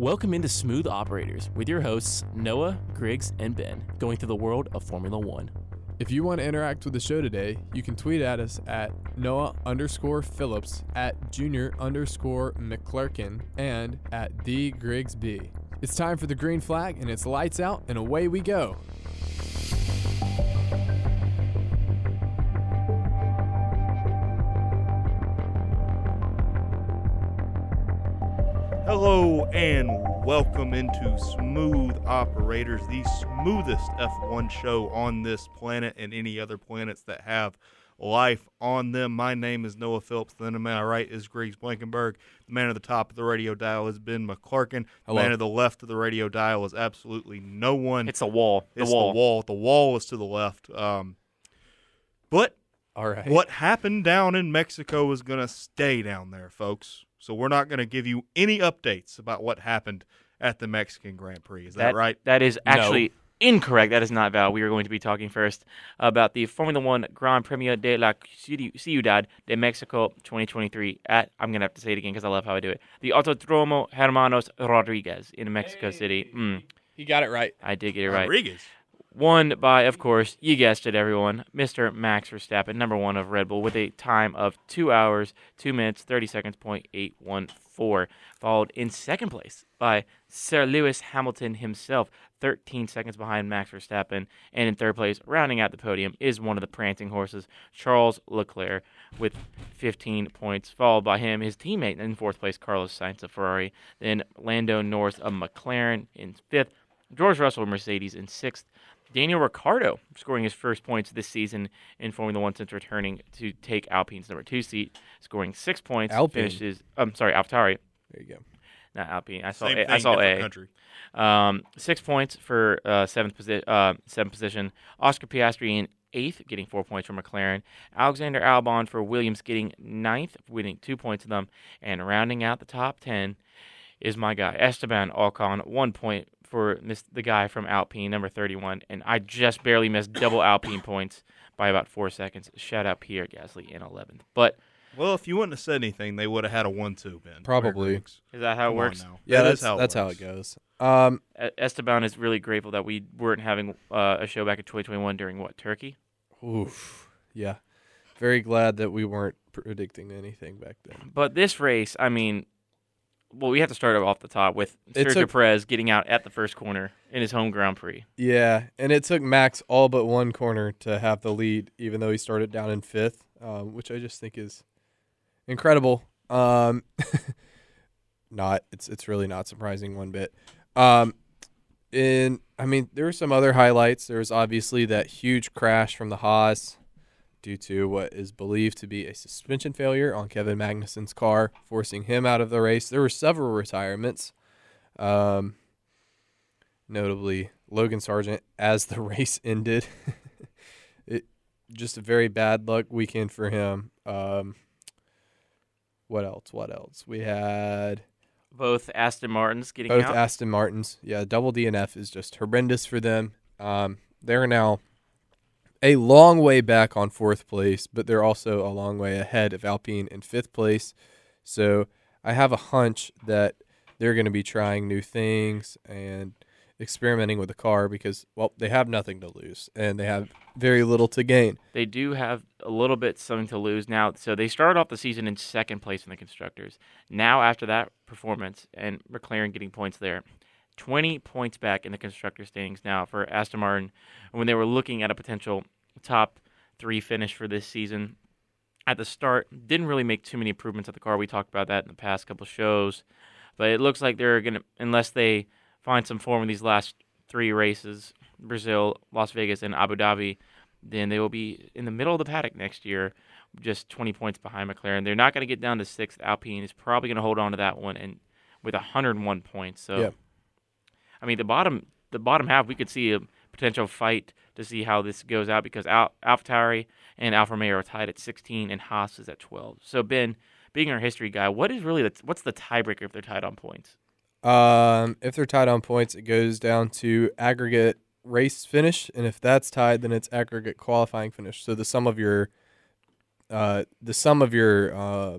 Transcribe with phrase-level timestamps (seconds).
[0.00, 4.70] Welcome into Smooth Operators with your hosts, Noah, Griggs, and Ben, going through the world
[4.72, 5.50] of Formula One.
[5.98, 8.92] If you want to interact with the show today, you can tweet at us at
[9.18, 15.50] Noah underscore Phillips, at Junior underscore McClurkin, and at The Griggs B.
[15.82, 18.78] It's time for the green flag, and it's lights out, and away we go.
[29.52, 29.90] And
[30.24, 37.02] welcome into Smooth Operators, the smoothest F1 show on this planet and any other planets
[37.02, 37.58] that have
[37.98, 39.10] life on them.
[39.12, 40.34] My name is Noah Phillips.
[40.34, 42.14] Then the man on my right is Griggs Blankenberg.
[42.46, 44.86] The man at the top of the radio dial is Ben McClurkin.
[45.06, 48.08] The man at the left of the radio dial is absolutely no one.
[48.08, 48.68] It's a wall.
[48.74, 49.12] The It's wall.
[49.12, 49.42] the wall.
[49.42, 50.70] The wall is to the left.
[50.70, 51.16] Um,
[52.30, 52.56] but
[52.94, 53.26] All right.
[53.28, 57.04] what happened down in Mexico is going to stay down there, folks.
[57.20, 60.04] So we're not going to give you any updates about what happened
[60.40, 61.66] at the Mexican Grand Prix.
[61.66, 62.16] Is that, right?
[62.24, 63.90] That is actually incorrect.
[63.90, 64.54] That is not valid.
[64.54, 65.64] We are going to be talking first
[65.98, 68.14] about the Formula One Grand Premio de la
[68.76, 72.28] Ciudad de Mexico 2023 at, I'm going to have to say it again because I
[72.28, 76.30] love how I do it, the Autodromo Hermanos Rodriguez in Mexico City.
[76.34, 76.62] Mm,
[76.94, 77.52] He got it right.
[77.62, 78.22] I did get it right.
[78.22, 78.60] Rodriguez.
[79.12, 81.92] Won by, of course, you guessed it, everyone, Mr.
[81.92, 86.02] Max Verstappen, number one of Red Bull, with a time of two hours, two minutes,
[86.02, 88.08] 30 seconds, point eight one four.
[88.38, 92.08] Followed in second place by Sir Lewis Hamilton himself,
[92.40, 94.26] 13 seconds behind Max Verstappen.
[94.52, 98.20] And in third place, rounding out the podium, is one of the prancing horses, Charles
[98.28, 98.84] Leclerc,
[99.18, 99.34] with
[99.74, 100.70] 15 points.
[100.70, 103.72] Followed by him, his teammate in fourth place, Carlos Sainz of Ferrari.
[103.98, 106.74] Then Lando Norris of McLaren in fifth.
[107.12, 108.66] George Russell of Mercedes in sixth.
[109.12, 113.88] Daniel Ricciardo scoring his first points this season in Formula One since returning to take
[113.90, 116.14] Alpine's number two seat, scoring six points.
[116.14, 116.44] Alpine.
[116.50, 116.82] Finishes.
[116.96, 117.78] I'm sorry, AlphaTauri,
[118.12, 118.40] There you go.
[118.94, 119.44] not Alpine.
[119.44, 119.66] I saw.
[119.66, 120.38] Same A, thing, I saw A.
[120.40, 120.68] country.
[121.14, 123.64] Um, six points for uh, seventh position.
[123.66, 124.72] Uh, seventh position.
[124.98, 127.62] Oscar Piastri in eighth, getting four points from McLaren.
[127.96, 131.48] Alexander Albon for Williams, getting ninth, winning two points of them,
[131.80, 133.36] and rounding out the top ten
[134.00, 138.82] is my guy Esteban Ocon, one point for miss the guy from Alpine, number thirty-one,
[138.90, 141.22] and I just barely missed double Alpine points
[141.56, 142.50] by about four seconds.
[142.56, 144.24] Shout out Pierre Gasly in eleventh.
[144.34, 144.58] But
[144.96, 147.42] Well, if you wouldn't have said anything, they would have had a one-two, Ben.
[147.44, 148.02] Probably.
[148.32, 149.04] Is that how it Come on works?
[149.24, 150.20] Yeah, That that's is how that's how works.
[150.20, 150.58] it goes.
[150.80, 151.20] Um,
[151.58, 155.38] Esteban is really grateful that we weren't having uh, a show back in 2021 during
[155.38, 155.96] what Turkey.
[156.44, 157.08] oof.
[157.34, 157.56] Yeah.
[158.18, 161.10] Very glad that we weren't predicting anything back then.
[161.14, 162.46] But this race, I mean,
[163.32, 166.06] well, we have to start off the top with It Sergio took- Perez getting out
[166.08, 168.04] at the first corner in his home Grand Prix.
[168.16, 172.10] Yeah, and it took Max all but one corner to have the lead, even though
[172.10, 174.64] he started down in fifth, um, which I just think is
[175.46, 176.02] incredible.
[176.28, 176.84] Um,
[178.30, 180.32] not it's it's really not surprising one bit.
[180.76, 181.14] Um,
[181.92, 184.06] in I mean, there were some other highlights.
[184.06, 186.76] There was obviously that huge crash from the Haas
[187.42, 192.04] due to what is believed to be a suspension failure on Kevin Magnussen's car, forcing
[192.04, 192.88] him out of the race.
[192.88, 194.32] There were several retirements.
[194.98, 195.54] Um,
[196.88, 199.86] notably Logan Sargeant as the race ended.
[201.06, 201.24] it
[201.72, 203.90] just a very bad luck weekend for him.
[204.04, 204.56] Um,
[206.08, 206.52] what else?
[206.52, 207.04] What else?
[207.06, 208.02] We had
[208.52, 210.16] Both Aston Martins getting both out.
[210.16, 210.98] Aston Martins.
[211.02, 213.32] Yeah, double DNF is just horrendous for them.
[213.60, 214.80] Um, they're now
[215.82, 219.64] a long way back on fourth place, but they're also a long way ahead of
[219.64, 220.94] Alpine in fifth place.
[221.42, 221.86] So
[222.22, 223.56] I have a hunch that
[223.98, 226.32] they're going to be trying new things and
[226.80, 230.82] experimenting with the car because, well, they have nothing to lose and they have very
[230.82, 231.58] little to gain.
[231.72, 234.12] they do have a little bit something to lose now.
[234.16, 236.78] So they started off the season in second place in the constructors.
[237.08, 240.22] Now after that performance and McLaren getting points there,
[240.80, 243.92] 20 points back in the constructor standings now for Aston Martin
[244.32, 245.62] when they were looking at a potential
[246.02, 246.40] top
[246.78, 248.16] three finish for this season.
[248.86, 251.18] At the start, didn't really make too many improvements at the car.
[251.18, 253.04] We talked about that in the past couple shows,
[253.58, 255.48] but it looks like they're gonna unless they
[255.82, 256.94] find some form in these last
[257.28, 260.38] three races: Brazil, Las Vegas, and Abu Dhabi
[260.82, 263.12] then they will be in the middle of the paddock next year,
[263.60, 265.04] just 20 points behind McLaren.
[265.04, 266.18] They're not going to get down to sixth.
[266.22, 268.18] Alpine is probably going to hold on to that one and
[268.62, 269.82] with 101 points.
[269.82, 270.10] So, Yeah.
[271.22, 273.20] I mean, the bottom the bottom half we could see a
[273.52, 276.86] potential fight to see how this goes out because Al- AlphaTauri
[277.16, 279.78] and Alfa Romeo are tied at 16 and Haas is at 12.
[279.82, 280.36] So Ben,
[280.72, 283.54] being our history guy, what is really the, what's the tiebreaker if they're tied on
[283.54, 283.96] points?
[284.42, 289.40] Um, if they're tied on points, it goes down to aggregate race finish, and if
[289.40, 291.62] that's tied, then it's aggregate qualifying finish.
[291.62, 292.48] So the sum of your,
[293.50, 295.38] uh, the sum of your uh,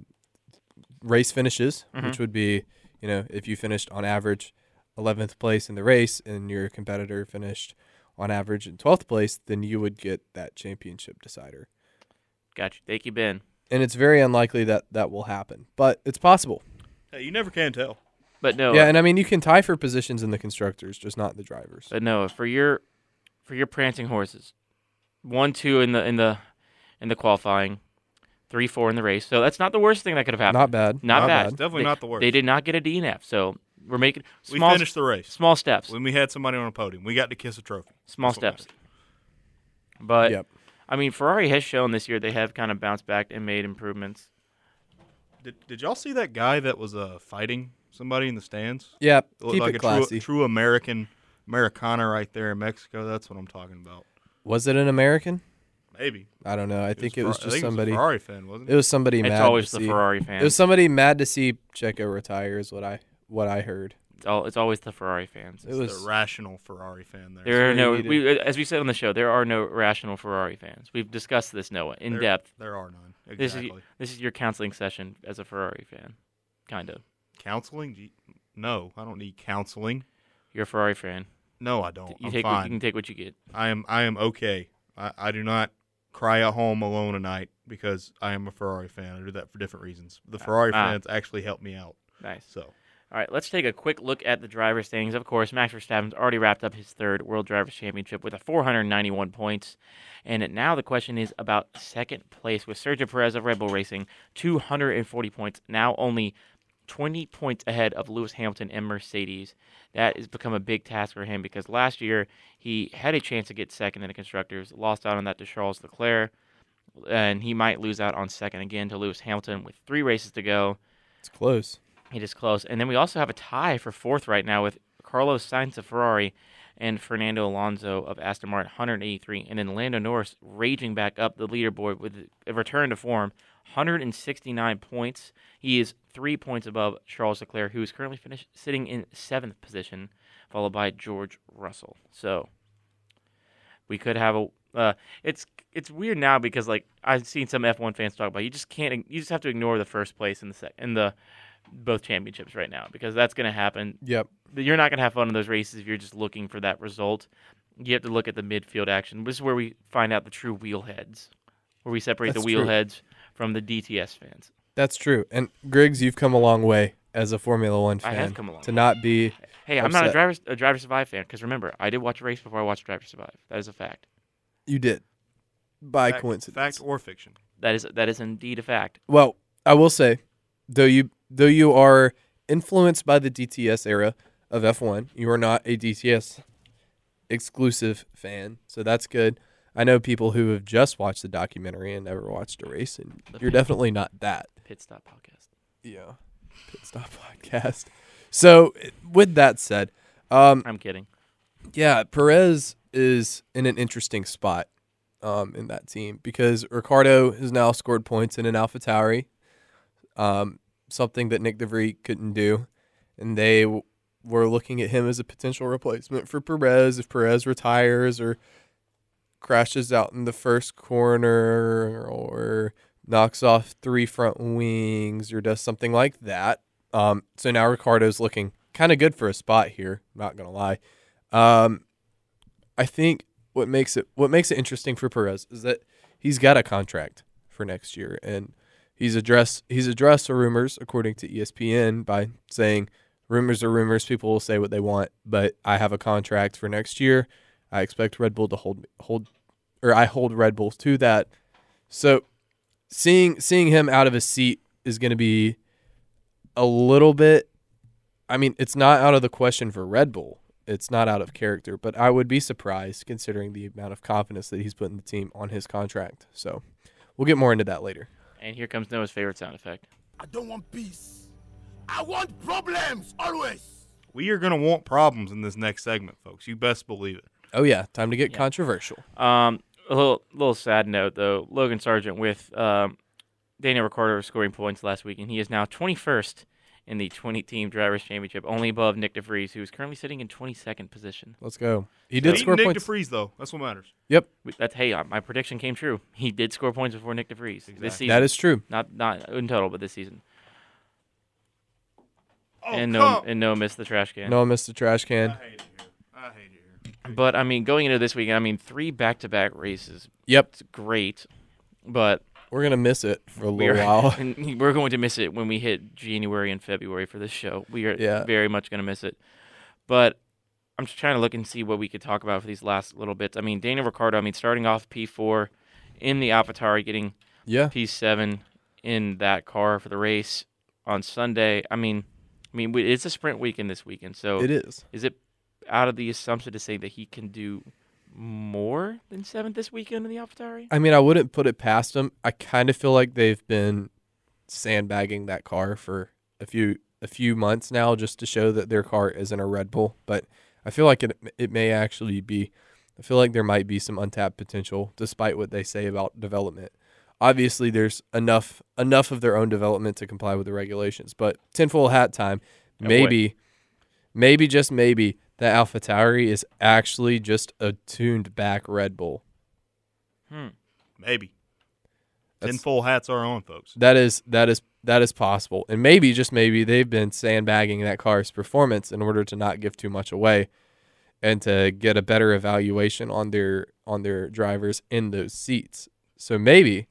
[1.04, 2.04] race finishes, Mhm.
[2.06, 2.64] which would be
[3.02, 4.54] You know, if you finished on average
[4.98, 7.76] 11th place in the race and your competitor finished
[8.18, 11.68] on average in 12th place, then you would get that championship decider.
[12.56, 12.82] Gotcha.
[12.86, 13.42] Thank you, Ben.
[13.72, 16.62] And it's very unlikely that that will happen, but it's possible.
[17.12, 17.98] Hey, you never can tell.
[18.42, 21.16] But no, Yeah, and I mean you can tie for positions in the constructors, just
[21.18, 21.88] not the drivers.
[21.90, 22.82] But no, for your
[23.44, 24.54] for your prancing horses,
[25.22, 26.40] one, two in the in the
[27.00, 27.80] in the qualifying,
[28.50, 29.26] three, four in the race.
[29.28, 30.60] So that's not the worst thing that could have happened.
[30.60, 31.04] Not bad.
[31.04, 31.44] Not Not bad.
[31.44, 31.50] bad.
[31.52, 32.22] Definitely They- not the worst.
[32.22, 33.24] They did not get a DNF.
[33.24, 35.28] So we're making We finished the race.
[35.28, 35.90] small steps.
[35.90, 37.90] When we had somebody on a podium, we got to kiss a trophy.
[38.06, 38.68] Small That's steps.
[40.00, 40.48] But Yep.
[40.90, 43.64] I mean, Ferrari has shown this year they have kind of bounced back and made
[43.66, 44.28] improvements.
[45.44, 48.90] Did, did y'all see that guy that was uh, fighting somebody in the stands?
[49.00, 50.20] Yep, It looked keep like it a classy.
[50.20, 51.08] true, true American
[51.48, 53.08] Americana right there in Mexico.
[53.08, 54.06] That's what I'm talking about.
[54.44, 55.42] Was it an American?
[55.98, 56.28] Maybe.
[56.46, 56.84] I don't know.
[56.84, 57.92] I think it was Fer- I just think somebody.
[57.92, 59.42] It was a Ferrari fan, wasn't It It was somebody It's mad.
[59.42, 59.88] always to the see.
[59.88, 62.58] Ferrari It was somebody mad to see Checo retire.
[62.60, 63.00] Is what I
[63.32, 63.96] what I heard.
[64.18, 65.66] It's, all, it's always the Ferrari fans.
[65.68, 67.44] It was the rational Ferrari fan there.
[67.44, 70.16] There are no, you we, as we said on the show, there are no rational
[70.16, 70.90] Ferrari fans.
[70.94, 72.54] We've discussed this, Noah, in There- depth.
[72.60, 73.16] There are none.
[73.26, 73.78] This Exactly.
[73.78, 76.16] is this is your counseling session as a Ferrari fan,
[76.68, 77.02] kind of.
[77.40, 78.12] Counseling?
[78.56, 80.04] No, I don't need counseling.
[80.52, 81.26] You're a Ferrari fan.
[81.60, 82.10] No, I don't.
[82.20, 82.64] You I'm take what, fine.
[82.66, 83.36] you can take what you get.
[83.54, 84.70] I am I am okay.
[84.98, 85.72] I, I do not
[86.12, 89.16] cry at home alone at night because I am a Ferrari fan.
[89.16, 90.20] I do that for different reasons.
[90.28, 90.92] The Ferrari ah.
[90.92, 91.96] fans actually help me out.
[92.22, 92.46] Nice.
[92.48, 92.74] So
[93.12, 95.16] All right, let's take a quick look at the driver standings.
[95.16, 99.32] Of course, Max Verstappen's already wrapped up his third World Drivers' Championship with a 491
[99.32, 99.76] points.
[100.24, 104.08] And now the question is about second place with Sergio Perez of Red Bull Racing,
[104.36, 105.60] 240 points.
[105.68, 106.34] Now only
[106.88, 109.56] 20 points ahead of Lewis Hamilton and Mercedes.
[109.94, 113.48] That has become a big task for him because last year he had a chance
[113.48, 116.32] to get second in the constructors, lost out on that to Charles Leclerc,
[117.10, 120.42] and he might lose out on second again to Lewis Hamilton with three races to
[120.42, 120.78] go.
[121.20, 121.80] It's close.
[122.14, 122.66] It is close.
[122.66, 125.86] And then we also have a tie for fourth right now with Carlos Sainz of
[125.86, 126.34] Ferrari
[126.78, 129.48] and Fernando Alonso of Aston Martin, 183.
[129.50, 133.32] And then Lando Norris raging back up the leaderboard with a return to form,
[133.74, 135.32] 169 points.
[135.60, 140.10] He is three points above Charles Leclerc, who is currently finished sitting in seventh position,
[140.50, 141.98] followed by George Russell.
[142.12, 142.50] So
[143.88, 144.48] we could have a.
[144.74, 144.94] Uh,
[145.24, 148.44] it's it's weird now because like I've seen some F1 fans talk about.
[148.44, 149.06] You just can't.
[149.10, 151.14] You just have to ignore the first place in the sec- in the
[151.72, 153.98] both championships right now because that's going to happen.
[154.04, 154.28] Yep.
[154.56, 156.80] You're not going to have fun in those races if you're just looking for that
[156.82, 157.28] result.
[157.78, 159.24] You have to look at the midfield action.
[159.24, 161.30] This is where we find out the true wheelheads,
[161.84, 162.66] where we separate That's the true.
[162.66, 163.02] wheelheads
[163.34, 164.52] from the DTS fans.
[164.76, 165.26] That's true.
[165.32, 168.12] And Griggs, you've come a long way as a Formula One fan.
[168.12, 168.76] I fan have come a long to way.
[168.76, 169.34] not be.
[169.66, 172.22] Hey, I'm not a driver a Drive to Survive fan because remember I did watch
[172.22, 173.36] a race before I watched Drive to Survive.
[173.50, 174.08] That is a fact.
[174.66, 175.04] You did
[175.82, 176.78] by fact, coincidence.
[176.78, 177.34] fact or fiction.
[177.60, 179.00] That is that is indeed a fact.
[179.08, 179.36] Well,
[179.66, 180.20] I will say,
[180.74, 182.14] though you though you are
[182.48, 184.16] influenced by the DTS era
[184.50, 186.42] of F1, you are not a DTS
[187.30, 189.40] exclusive fan, so that's good.
[189.76, 193.22] I know people who have just watched the documentary and never watched a race, and
[193.32, 194.48] The you're definitely not that.
[194.66, 195.48] Pit stop podcast.
[195.84, 196.14] Yeah,
[196.70, 197.86] pit stop podcast.
[198.30, 198.74] So,
[199.12, 199.92] with that said,
[200.30, 201.08] um, I'm kidding.
[201.74, 204.68] yeah, Perez is in an interesting spot
[205.22, 209.26] um, in that team because Ricciardo has now scored points in an AlphaTauri,
[210.18, 210.60] um,
[210.94, 212.68] something that Nyck de Vries couldn't do,
[213.18, 213.84] and they w-
[214.24, 218.38] were looking at him as a potential replacement for Perez if Perez retires or
[219.40, 222.74] crashes out in the first corner or
[223.06, 226.62] knocks off three front wings or does something like that.
[226.94, 230.02] Um, so now Ricciardo's looking kind of good for a spot here.
[230.16, 230.80] Not gonna lie.
[231.32, 231.86] Um,
[232.78, 235.80] I think what makes it what makes it interesting for Perez is that
[236.20, 238.54] he's got a contract for next year, and
[239.02, 242.88] he's addressed he's addressed the rumors according to ESPN by saying
[243.28, 244.06] rumors are rumors.
[244.06, 247.28] People will say what they want, but I have a contract for next year.
[247.72, 249.30] I expect Red Bull to hold hold,
[249.82, 251.30] or I hold Red Bull to that.
[251.90, 252.26] So,
[252.90, 255.58] seeing seeing him out of his seat is going to be
[256.56, 257.50] a little bit.
[258.30, 260.40] I mean, it's not out of the question for Red Bull.
[260.68, 264.50] It's not out of character, but I would be surprised considering the amount of confidence
[264.52, 266.28] that he's putting the team on his contract.
[266.32, 266.62] So,
[267.18, 268.10] we'll get more into that later.
[268.42, 269.86] And here comes Noah's favorite sound effect.
[270.20, 271.28] I don't want peace.
[271.88, 273.88] I want problems always.
[274.14, 276.48] We are going to want problems in this next segment, folks.
[276.48, 277.26] You best believe it.
[277.54, 278.38] Oh yeah, time to get Yeah.
[278.38, 278.98] controversial.
[279.18, 281.48] Um, a little little sad note though.
[281.50, 282.98] Logan Sargeant with um,
[283.60, 286.46] Daniel Ricciardo scoring points last week, and he is now 21st
[286.88, 290.20] in the 20 team drivers championship, only above Nyck de Vries, who is currently sitting
[290.20, 291.36] in 22nd position.
[291.40, 291.88] Let's go.
[292.10, 292.58] He Beating did score points.
[292.60, 292.84] Nick points.
[292.84, 293.32] de Vries, though.
[293.38, 293.94] That's what matters.
[294.10, 296.02] Yep, That's hey, uh, my prediction came true.
[296.14, 298.08] He did score points before Nyck de Vries this season.
[298.10, 298.64] that is true.
[298.70, 300.22] not not in total, but this season.
[302.64, 304.30] Oh, and no come- and no missed the trash can.
[304.30, 305.32] No, missed the trash can.
[305.32, 305.88] I hate it here.
[306.16, 306.62] I hate it
[307.06, 307.16] here.
[307.16, 310.08] But I mean, going into this weekend, I mean, three back-to-back races.
[310.28, 311.26] Yep, It's great,
[311.86, 312.22] but
[312.52, 314.12] we're gonna miss it for a little we're while.
[314.20, 317.66] and we're going to miss it when we hit January and February for this show.
[317.70, 318.26] We are Yeah.
[318.26, 319.18] very much going to miss it.
[319.88, 320.20] But
[320.78, 322.96] I'm just trying to look and see what we could talk about for these last
[322.96, 323.38] little bits.
[323.38, 324.18] I mean, Daniel Ricciardo.
[324.18, 325.48] I mean, starting off P4
[326.00, 327.14] in the AlphaTauri, getting
[327.46, 328.40] yeah, P7
[328.84, 330.46] in that car for the race
[330.86, 331.64] on Sunday.
[331.70, 332.04] I mean,
[332.54, 334.16] I mean, it's a sprint weekend this weekend.
[334.16, 334.86] So it is.
[334.92, 335.16] is it
[335.70, 337.64] out of the assumption to say that he can do
[338.14, 340.68] more than seventh this weekend in the AlphaTauri?
[340.72, 342.12] I mean, I wouldn't put it past them.
[342.24, 343.90] I kind of feel like they've been
[344.48, 348.84] sandbagging that car for a few a few months now, just to show that their
[348.84, 349.98] car isn't a Red Bull.
[350.06, 350.26] But
[350.66, 352.52] I feel like it it may actually be.
[353.00, 356.72] I feel like there might be some untapped potential, despite what they say about development.
[357.20, 361.14] Obviously, there's enough enough of their own development to comply with the regulations.
[361.14, 362.42] But tinfoil hat time,
[362.80, 363.36] maybe,
[364.14, 369.24] maybe just maybe that Alpha Tauri is actually just a tuned back Red Bull.
[370.30, 370.50] Hmm.
[371.00, 371.32] Maybe.
[372.40, 373.74] That's- full hats are on, folks.
[373.76, 377.98] That is that is that is possible, and maybe just maybe they've been sandbagging that
[377.98, 380.48] car's performance in order to not give too much away,
[381.24, 385.90] and to get a better evaluation on their on their drivers in those seats.
[386.18, 386.88] So maybe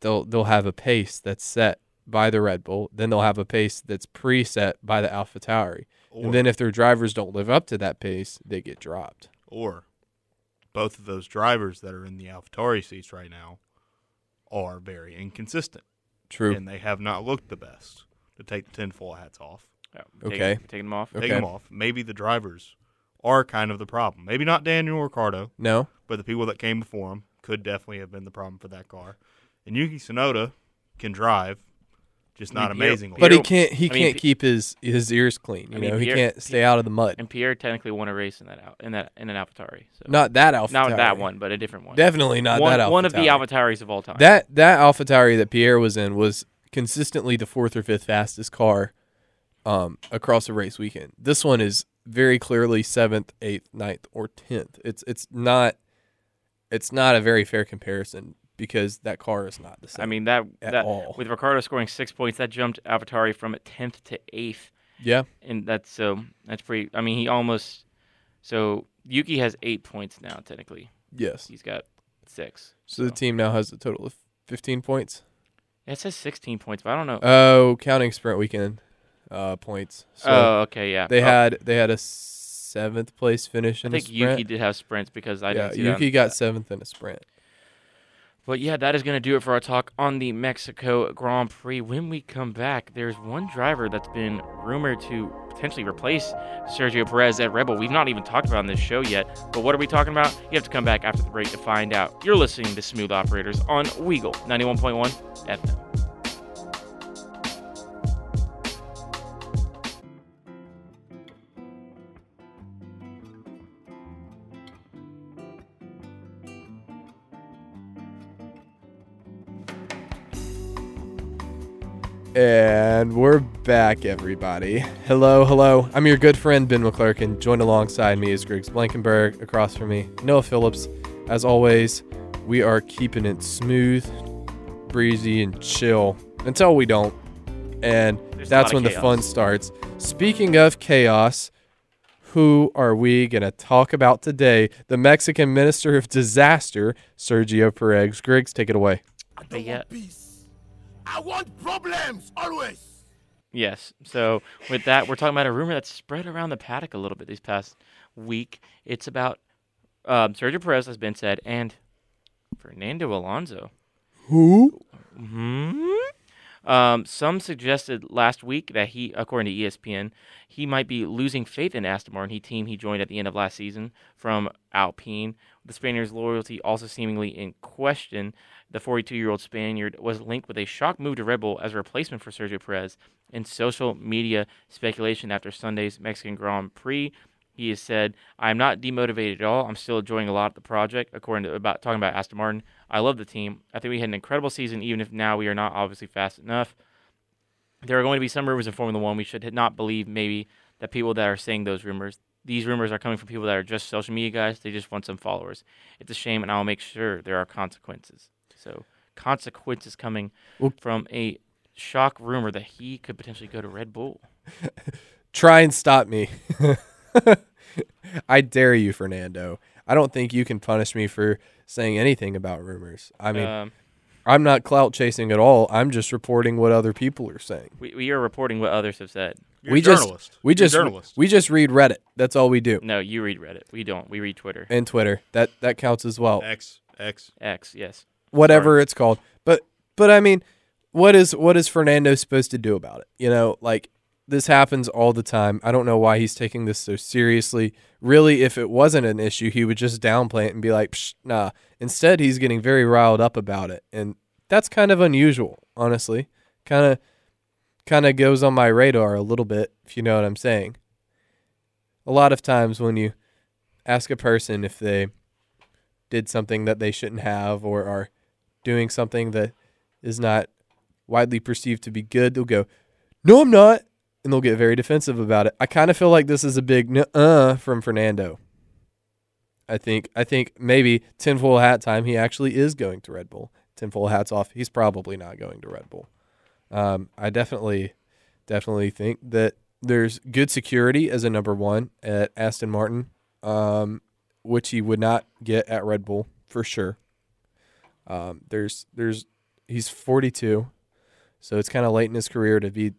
[0.00, 3.44] they'll they'll have a pace that's set by the Red Bull, then they'll have a
[3.44, 7.48] pace that's preset by the Alpha Tauri, Or, and then if their drivers don't live
[7.48, 9.28] up to that pace, they get dropped.
[9.46, 9.84] or
[10.74, 13.58] both of those drivers that are in the AlphaTauri seats right now
[14.50, 15.84] are very inconsistent,
[16.30, 16.54] True.
[16.54, 18.04] and they have not looked the best.
[18.36, 20.54] To take the tinfoil hats off, Yeah, taking- Okay.
[20.68, 21.14] taking them off.
[21.14, 21.20] Okay.
[21.28, 21.70] take them off.
[21.70, 22.74] Maybe the drivers
[23.22, 24.24] are kind of the problem.
[24.24, 25.88] Maybe not Daniel Ricciardo, no.
[26.06, 28.88] but the people that came before him could definitely have been the problem for that
[28.88, 29.18] car.
[29.66, 30.52] And Yuki Tsunoda
[30.98, 31.58] can drive,
[32.42, 33.16] just I mean, not Pierre- amazingly.
[33.20, 33.72] But he can't.
[33.72, 35.68] He I mean, can't P- keep his his ears clean.
[35.70, 37.14] You I mean, know, Pierre- he can't stay out of the mud.
[37.18, 39.84] And Pierre technically won a race in that out in that in an AlphaTauri.
[39.92, 40.72] So Not that Alpha.
[40.72, 41.96] not that one, but a different one.
[41.96, 42.92] Definitely not one, that Alpha.
[42.92, 44.16] one of the AlphaTauris of all time.
[44.18, 48.50] That that Alpha Tauri that Pierre was in was consistently the fourth or fifth fastest
[48.52, 48.92] car
[49.64, 51.12] um, across a race weekend.
[51.18, 54.78] This one is very clearly seventh, eighth, ninth, or tenth.
[54.84, 55.76] It's it's not
[56.70, 60.04] it's not a very fair comparison because that car is not the same.
[60.04, 61.16] I mean that at that all.
[61.18, 64.70] with Ricciardo scoring six points, that jumped AlphaTauri from tenth to eighth,
[65.02, 66.88] yeah, and that's so that's pretty.
[66.94, 67.86] I mean, he almost
[68.40, 70.36] so Yuki has eight points now.
[70.44, 71.48] Technically, yes.
[71.48, 71.86] he's got
[72.24, 72.74] six.
[72.86, 74.14] So the team now has a total of
[74.46, 75.22] fifteen points.
[75.88, 77.18] It says sixteen points, but I don't know.
[77.20, 78.80] Oh, counting sprint weekend
[79.28, 80.04] uh, points.
[80.14, 81.08] So oh, okay, yeah.
[81.08, 84.08] they Oh, had they had a seventh place finish I think.
[84.08, 86.84] Yuki did have sprints because I yeah, didn't see that Yuki got seventh in a
[86.84, 87.24] sprint.
[88.44, 91.50] But yeah, that is going to do it for our talk on the Mexico Grand
[91.50, 91.80] Prix.
[91.80, 96.32] When we come back, there's one driver that's been rumored to potentially replace
[96.66, 97.76] Sergio Perez at Red Bull.
[97.76, 99.26] We've not even talked about on this show yet.
[99.52, 100.32] But what are we talking about?
[100.50, 102.24] You have to come back after the break to find out.
[102.24, 106.01] You're listening to Smooth Operators on Weagle 91.1 FM.
[122.34, 124.78] And we're back, everybody.
[125.06, 125.90] Hello, hello.
[125.92, 127.38] I'm your good friend, Ben McClurkin.
[127.40, 129.42] Joined alongside me is Griggs Blankenberg.
[129.42, 130.88] Across from me, Noah Phillips.
[131.28, 132.02] As always,
[132.46, 134.10] we are keeping it smooth,
[134.88, 137.14] breezy, and chill until we don't.
[137.82, 139.70] And There's that's when of the fun starts.
[139.98, 141.50] Speaking of chaos,
[142.30, 144.70] who are we going to talk about today?
[144.86, 148.22] The Mexican Minister of Disaster, Sergio Perez.
[148.22, 149.02] Griggs, take it away.
[149.36, 149.82] I don't yeah.
[151.04, 151.14] Want peace.
[151.14, 152.78] I want problems always.
[153.52, 153.92] Yes.
[154.04, 157.16] So with that, we're talking about a rumor that's spread around the paddock a little
[157.16, 157.76] bit this past
[158.16, 158.60] week.
[158.84, 159.38] It's about
[160.04, 161.74] um, Sergio Perez, has been said, and
[162.58, 163.70] Fernando Alonso.
[164.28, 164.80] Who?
[165.16, 165.88] Hmm?
[166.64, 170.12] Um, some suggested last week that he, according to ESPN,
[170.48, 173.26] he might be losing faith in Aston Martin, he team he joined at the end
[173.26, 175.34] of last season from Alpine.
[175.64, 178.34] The Spaniard's loyalty also seemingly in question.
[178.70, 182.22] The 42-year-old Spaniard was linked with a shock move to Red Bull as a replacement
[182.22, 182.96] for Sergio Perez
[183.32, 187.12] in social media speculation after Sunday's Mexican Grand Prix.
[187.54, 189.66] He has said, "I'm not demotivated at all.
[189.66, 192.62] I'm still enjoying a lot of the project." According to about talking about Aston Martin,
[192.90, 193.60] I love the team.
[193.74, 196.38] I think we had an incredible season, even if now we are not obviously fast
[196.38, 196.74] enough.
[197.84, 199.16] There are going to be some rumors in Formula One.
[199.16, 202.18] We should not believe maybe that people that are saying those rumors.
[202.44, 204.60] These rumors are coming from people that are just social media guys.
[204.60, 205.62] They just want some followers.
[206.00, 208.30] It's a shame, and I'll make sure there are consequences.
[208.54, 211.38] So consequences coming Well- from a
[211.74, 214.20] shock rumor that he could potentially go to Red Bull.
[215.32, 216.28] Try and stop me.
[218.28, 219.58] I dare you, Fernando.
[219.86, 223.12] I don't think you can punish me for saying anything about rumors.
[223.18, 223.72] I mean, um,
[224.24, 225.66] I'm not clout chasing at all.
[225.70, 227.70] I'm just reporting what other people are saying.
[227.78, 229.36] we, we are reporting what others have said.
[229.62, 231.12] You're we a just we You're a just journalist.
[231.16, 231.98] we just read Reddit.
[232.16, 232.80] That's all we do.
[232.82, 233.62] No, you read Reddit.
[233.72, 234.10] We don't.
[234.10, 234.66] We read Twitter.
[234.68, 235.22] And Twitter.
[235.32, 236.42] That that counts as well.
[236.44, 237.32] X X.
[237.40, 238.06] X, yes.
[238.30, 239.18] whatever it's called.
[239.44, 239.60] But
[239.96, 240.42] but I mean,
[240.90, 243.08] what is what is Fernando supposed to do about it?
[243.18, 243.88] You know, like
[244.32, 245.60] this happens all the time.
[245.62, 247.74] I don't know why he's taking this so seriously.
[248.00, 251.14] Really, if it wasn't an issue, he would just downplay it and be like, Psh,
[251.22, 254.16] "Nah." Instead, he's getting very riled up about it, and
[254.48, 256.28] that's kind of unusual, honestly.
[256.64, 256.98] Kind of
[257.84, 260.76] kind of goes on my radar a little bit, if you know what I'm saying.
[262.06, 263.12] A lot of times when you
[263.84, 265.08] ask a person if they
[266.08, 268.08] did something that they shouldn't have or are
[268.64, 269.52] doing something that
[270.02, 270.48] is not
[271.06, 272.64] widely perceived to be good, they'll go,
[273.24, 273.82] "No, I'm not,"
[274.24, 275.54] and they'll get very defensive about it.
[275.60, 278.38] I kind of feel like this is a big "uh" from Fernando.
[279.68, 282.04] I think I think maybe tinfoil hat time.
[282.04, 283.50] He actually is going to Red Bull.
[283.76, 284.50] Tinfoil hats off.
[284.52, 286.08] He's probably not going to Red Bull.
[286.70, 287.94] Um, I definitely,
[288.46, 293.10] definitely think that there's good security as a number one at Aston Martin,
[293.42, 294.00] um,
[294.42, 296.98] which he would not get at Red Bull for sure.
[298.06, 299.26] Um, there's there's
[299.68, 300.68] he's 42,
[301.40, 302.92] so it's kind of late in his career to be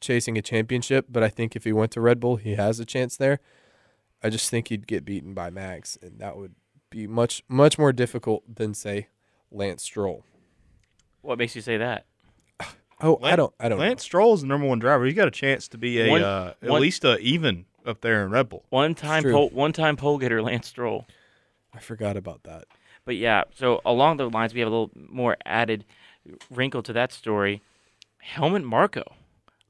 [0.00, 1.06] chasing a championship.
[1.08, 3.40] But I think if he went to Red Bull, he has a chance there.
[4.22, 6.54] I just think he'd get beaten by Max, and that would
[6.90, 9.08] be much much more difficult than say
[9.50, 10.24] Lance Stroll.
[11.22, 12.06] What makes you say that?
[13.02, 13.84] Oh, I don't I don't know.
[13.86, 15.06] Lance Stroll is the number one driver.
[15.06, 18.02] He's got a chance to be a One- uh, at one- least a even up
[18.02, 18.66] there in Red Bull.
[18.68, 21.06] One time, pole, one time pole getter Lance Stroll.
[21.72, 22.66] I forgot about that.
[23.06, 25.86] But yeah, so along the lines, we have a little more added
[26.50, 27.62] wrinkle to that story.
[28.18, 29.14] Helmut Marko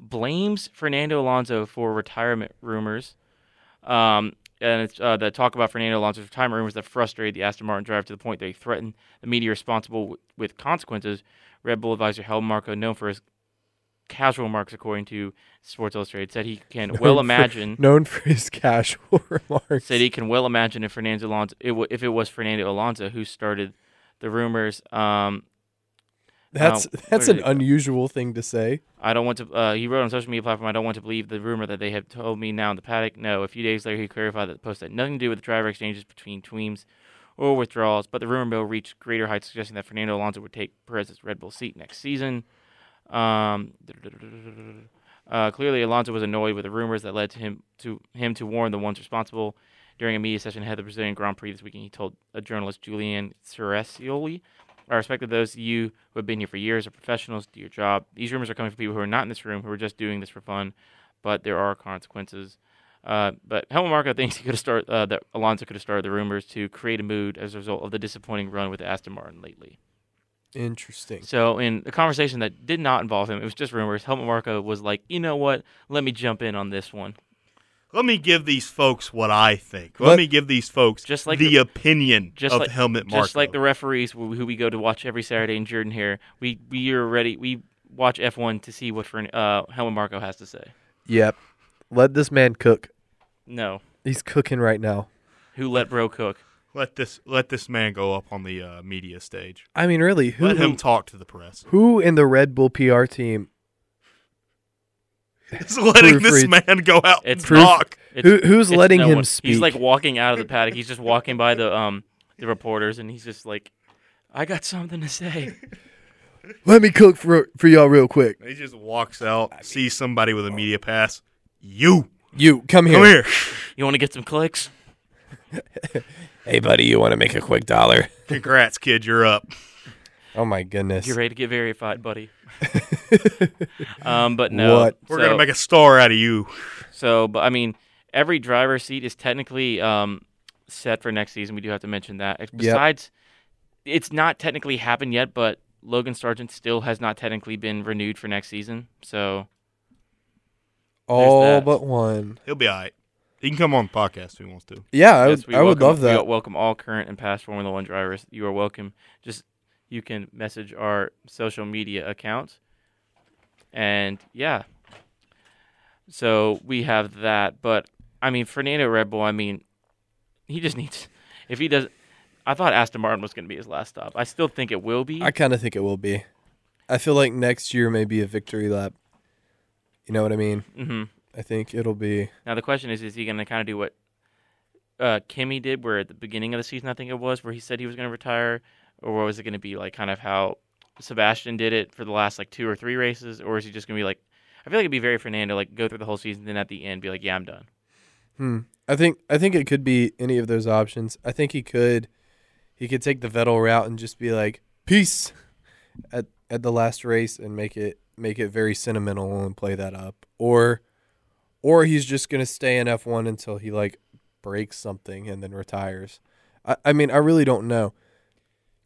[0.01, 3.15] blames Fernando Alonso for retirement rumors.
[3.85, 7.67] Um, and it's uh, the talk about Fernando Alonso's retirement rumors that frustrated the Aston
[7.67, 11.23] Martin driver to the point he threatened the media responsible w- with consequences.
[11.63, 13.21] Red Bull advisor Helmut Marko, known for his
[14.09, 15.33] casual remarks, according to
[15.63, 19.85] Sports Illustrated, said he can well Known for- imagine Known for his casual remarks.
[19.87, 23.09] said he can well imagine if Fernando Alonso, it w- if it was Fernando Alonso
[23.11, 23.73] who started
[24.21, 24.83] the rumors.
[24.93, 25.45] Um,
[26.53, 27.51] That's Uh, that's an did it go?
[27.51, 28.81] unusual thing to say.
[29.01, 29.53] I don't want to.
[29.53, 31.79] Uh, he wrote on social media platform, "I don't want to believe the rumor that
[31.79, 33.43] they have told me now in the paddock." No.
[33.45, 35.69] A few days later, he clarified that the post had nothing to do with driver
[35.69, 36.87] exchanges between teams
[37.37, 40.73] or withdrawals, but the rumor mill reached greater heights, suggesting that Fernando Alonso would take
[40.87, 42.45] Perez's Red Bull seat next season.
[43.09, 43.73] Um,
[45.31, 48.45] uh, clearly, Alonso was annoyed with the rumors that led to him to him to
[48.47, 49.57] warn the ones responsible.
[49.99, 52.41] During a media session ahead of the Brazilian Grand Prix this weekend, he told a
[52.41, 54.41] journalist Julian Ceresioli,
[54.91, 57.61] I respect that those of you who have been here for years are professionals, do
[57.61, 58.07] your job.
[58.15, 59.97] These rumors are coming from people who are not in this room, who are just
[59.97, 60.75] doing this for fun,
[61.23, 62.59] but there are consequences.
[63.05, 66.05] Uh, but Helmut Marko thinks he could have started uh, that Alonso could have started
[66.05, 69.13] the rumors to create a mood as a result of the disappointing run with Aston
[69.13, 69.79] Martin lately.
[70.55, 71.23] Interesting.
[71.23, 74.03] So in a conversation that did not involve him, it was just rumors.
[74.03, 75.63] Helmut Marko was like, you know what?
[75.89, 77.15] Let me jump in on this one.
[77.93, 79.99] Let me give these folks what I think.
[79.99, 83.07] Let, Let- me give these folks Just like the, the- opinion just of like Helmut
[83.09, 83.25] Marko.
[83.25, 86.19] Just like the referees who who we go to watch every Saturday in Jordan here,
[86.39, 87.37] we we are ready.
[87.37, 87.63] We
[87.95, 90.63] watch F1 to see what Fern, uh, Helmut Marko has to say.
[91.07, 91.35] Yep.
[91.91, 92.91] Let this man cook.
[93.47, 95.09] No, He's cooking right now.
[95.57, 96.39] who let bro cook?
[96.73, 99.67] let this let this man go up on the uh, media stage.
[99.75, 101.65] I mean, really, who Let him talk to the press.
[101.69, 103.49] who in the Red Bull PR team
[105.53, 106.67] It's letting this Proofread.
[106.67, 107.99] man go out It's and Proof- talk.
[108.15, 109.25] It's- who who's it's letting no him one.
[109.25, 109.51] speak?
[109.51, 110.75] He's like walking out of the paddock.
[110.75, 112.05] He's just walking by the um
[112.39, 113.71] the reporters, and he's just like,
[114.33, 115.55] "I got something to say."
[116.65, 118.43] Let me cook for for y'all real quick.
[118.45, 121.21] He just walks out, sees somebody with a media pass.
[121.61, 122.95] You You come here.
[122.97, 123.25] come here.
[123.77, 124.71] You want to get some clicks?
[126.47, 128.09] Hey, buddy, you want to make a quick dollar?
[128.27, 129.05] Congrats, kid.
[129.05, 129.47] You're up.
[130.35, 131.07] Oh my goodness.
[131.07, 132.31] You're ready to get verified, buddy.
[134.03, 134.99] um, but no, What?
[135.09, 136.47] We're so- gonna make a star out of you.
[136.93, 137.77] So, but I mean,
[138.13, 140.23] every driver seat is technically um,
[140.69, 141.55] set for next season.
[141.55, 142.41] We do have to mention that.
[142.57, 143.11] Besides,
[143.85, 148.29] it's not technically happened yet, but Logan Sargeant still has not technically been renewed for
[148.29, 148.89] next season.
[149.03, 149.49] So,
[151.09, 151.65] All that.
[151.65, 152.39] but one.
[152.47, 152.95] He'll be all right.
[153.41, 154.85] He can come on the podcast if he wants to.
[154.93, 155.47] Yeah, I yes, would.
[155.49, 156.27] we I would love that.
[156.27, 158.27] We welcome all current and past Formula One drivers.
[158.31, 158.93] You are welcome.
[159.23, 159.43] Just
[159.91, 162.59] you can message our social media accounts,
[163.73, 164.63] and yeah.
[166.09, 167.87] So we have that, but
[168.23, 169.23] I mean Fernando Red Bull.
[169.23, 169.63] I mean,
[170.47, 171.09] he just needs.
[171.49, 171.89] If he does,
[172.47, 174.13] I thought Aston Martin was going to be his last stop.
[174.15, 175.21] I still think it will be.
[175.23, 176.25] I kind of think it will be.
[176.89, 178.95] I feel like next year may be a victory lap.
[180.07, 180.65] You know what I mean?
[180.77, 181.03] Mm-hmm.
[181.37, 182.31] I think it'll be.
[182.47, 183.95] Now the question is, is he going to kind of do what
[184.99, 187.53] uh, Kimi did, where at the beginning of the season, I think it was, where
[187.53, 188.61] he said he was going to retire,
[189.03, 190.59] or was it going to be like kind of how
[191.01, 193.89] Sebastian did it for the last like two or three races, or is he just
[193.89, 194.21] going to be like?
[194.65, 196.69] I feel like it'd be very Fernando, like go through the whole season, then at
[196.69, 197.65] the end be like, yeah, I'm done.
[198.37, 198.59] Hmm.
[198.91, 201.17] I think I think it could be any of those options.
[201.25, 202.09] I think he could
[202.75, 205.33] he could take the Vettel route and just be like peace
[206.13, 209.95] at at the last race and make it make it very sentimental and play that
[209.95, 210.27] up.
[210.39, 210.81] Or
[211.63, 214.01] or he's just gonna stay in F one until he like
[214.43, 216.19] breaks something and then retires.
[216.65, 217.93] I, I mean I really don't know.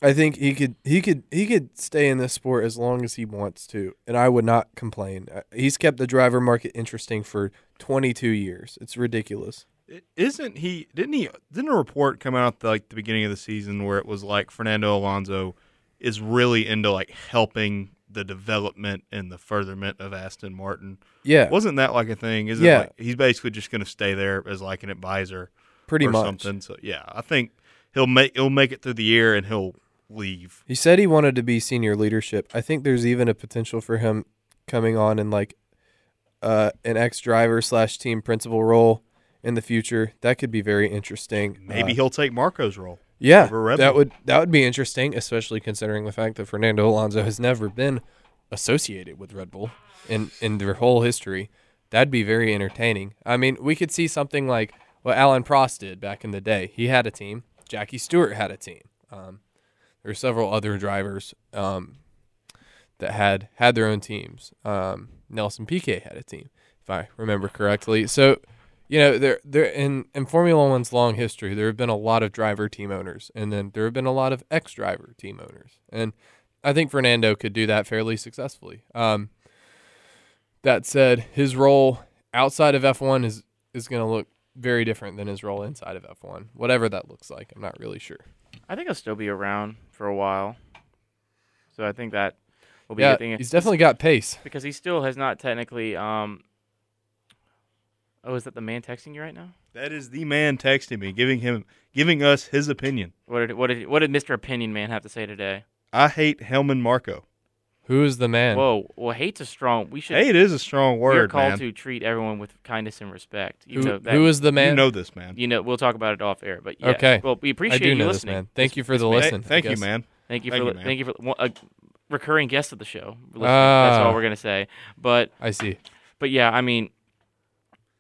[0.03, 3.15] I think he could he could he could stay in this sport as long as
[3.15, 5.29] he wants to, and I would not complain.
[5.35, 8.77] Uh, He's kept the driver market interesting for 22 years.
[8.81, 9.65] It's ridiculous.
[9.89, 10.89] It- Isn't he?
[10.95, 11.29] Didn't he?
[11.53, 14.23] Didn't a report come out at, like the beginning of the season where it was
[14.23, 15.55] like Fernando Alonso
[16.01, 20.99] is really into like helping the development and the furtherment of Aston Martin?
[21.23, 22.49] Yeah, Wasn't that like a thing?
[22.49, 22.75] Is Yeah.
[22.77, 25.51] it like he's basically just going to stay there as like an advisor
[25.87, 26.25] pretty or much.
[26.43, 26.61] something?
[26.61, 27.53] So yeah, I think
[27.95, 29.75] he'll make he'll make it through the year and he'll
[30.15, 30.63] leave.
[30.67, 32.49] He said he wanted to be senior leadership.
[32.55, 34.25] I think there's even a potential for him
[34.67, 35.55] coming on in like
[36.43, 39.03] uh, an ex driver slash team principal role
[39.43, 40.13] in the future.
[40.21, 41.59] That could be very interesting.
[41.67, 42.99] Maybe Uh, he'll take Marko's role.
[43.19, 43.47] yeah,
[43.77, 47.69] that would that would be interesting, especially considering the fact that Fernando Alonso has never
[47.69, 48.01] been
[48.51, 49.71] associated with Red Bull
[50.09, 51.51] in in their whole history.
[51.91, 53.15] That'd be very entertaining.
[53.25, 56.73] I mean, we could see something like what Alain Prost did back in the day.
[56.75, 57.45] He had a team.
[57.69, 58.83] Jackie Stewart had a team.
[59.13, 59.41] Um,
[60.05, 61.97] there were several other drivers um,
[62.99, 64.53] that had had their own teams.
[64.65, 66.51] Um, Nelson Piquet had a team,
[66.83, 68.07] if I remember correctly.
[68.07, 68.39] So,
[68.87, 72.23] you know, there there in in Formula One's long history, there have been a lot
[72.23, 75.79] of driver team owners, and then there have been a lot of ex-driver team owners,
[75.91, 76.13] and
[76.63, 78.83] I think Fernando could do that fairly successfully.
[78.95, 79.31] Um,
[80.63, 82.01] that said, his role
[82.35, 86.05] outside of F1 is is going to look very different than his role inside of
[86.05, 87.53] F1, whatever that looks like.
[87.57, 88.21] I'm not really sure.
[88.69, 90.57] I think he'll still be around for a while.
[91.77, 92.37] So I think that
[92.89, 93.39] will be a Yeah, good thing.
[93.39, 94.39] he's definitely got pace.
[94.45, 95.97] because he still has not technically.
[95.97, 96.45] Um,
[98.23, 99.51] oh, is that the man texting you right now?
[99.73, 103.13] That is the man texting me, giving him giving us his opinion.
[103.27, 104.35] What did what did what did Mr.
[104.35, 105.65] Opinion Man have to say today?
[105.93, 107.25] I hate Helmut Marko.
[107.87, 108.57] Who is the man?
[108.57, 109.91] Whoa, well, hate's a strong.
[109.91, 110.17] We should.
[110.17, 111.13] Hate is a strong word.
[111.15, 111.59] we are called man.
[111.59, 113.65] to treat everyone with kindness and respect.
[113.69, 114.71] even who, though that- who is the man?
[114.71, 115.35] You know this, man.
[115.37, 116.61] You know, we'll talk about it off air.
[116.63, 117.21] But yeah, Okay.
[117.23, 118.35] Well, we I appreciate do you know this listening.
[118.35, 118.49] man.
[118.55, 119.43] Thank you for the Hey, listen.
[119.45, 120.05] I thank you, man.
[120.29, 120.85] Thank you Thank for you, man.
[120.85, 121.51] thank you for one- a
[122.09, 123.17] recurring guest of the show.
[123.29, 123.43] Listening.
[123.43, 124.69] That's all we're gonna say.
[124.97, 125.77] But I see.
[126.19, 126.89] but yeah, I mean,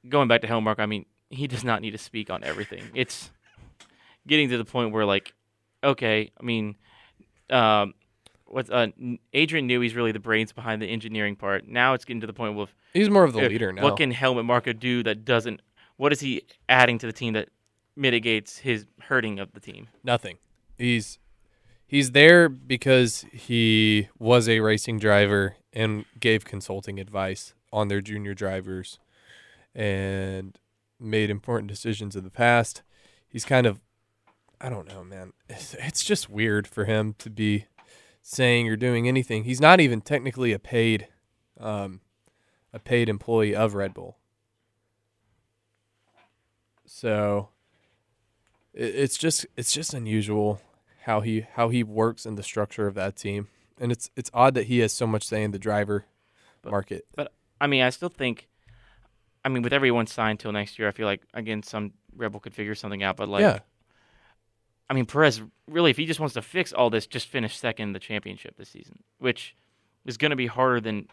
[0.09, 2.85] going back to Hellmark, I mean, he does not need to speak on everything.
[2.95, 3.31] It's
[4.27, 5.35] getting to the point where like,
[5.83, 6.77] okay, I mean,
[7.51, 7.93] um,
[8.55, 8.87] what's uh,
[9.33, 11.67] Adrian Newey he's really the brains behind the engineering part.
[11.67, 13.83] Now it's getting to the point with He's more of the uh, leader now.
[13.83, 15.61] What can Helmut Marko do that doesn't?
[15.97, 17.49] What is he adding to the team that
[17.97, 19.89] mitigates his hurting of the team?
[20.05, 20.39] Nothing.
[20.79, 21.19] He's
[21.87, 28.35] he's there because he was a racing driver and gave consulting advice on their junior
[28.35, 29.01] drivers
[29.75, 30.59] and
[31.01, 32.83] made important decisions in the past.
[33.29, 33.81] He's kind of
[34.61, 35.33] I don't know, man.
[35.49, 37.67] It's, it's just weird for him to be
[38.27, 39.45] saying or doing anything.
[39.45, 41.09] He's not even technically a paid
[41.61, 42.01] um
[42.73, 44.17] a paid employee of Red Bull.
[46.87, 47.51] So
[48.73, 50.61] it, it's just it's just unusual
[51.05, 54.55] how he how he works in the structure of that team, and it's it's odd
[54.55, 56.07] that he has so much say in the driver
[56.63, 57.07] But- market.
[57.15, 58.49] But I mean, I still think.
[59.47, 62.41] I mean, with everyone signed till next year, I feel like again some Red Bull
[62.41, 63.17] could figure something out.
[63.17, 63.59] But like, yeah,
[64.89, 67.89] I mean, Perez really, if he just wants to fix all this, just finish second
[67.89, 69.55] in the championship this season, which
[70.05, 71.09] is going to be harder than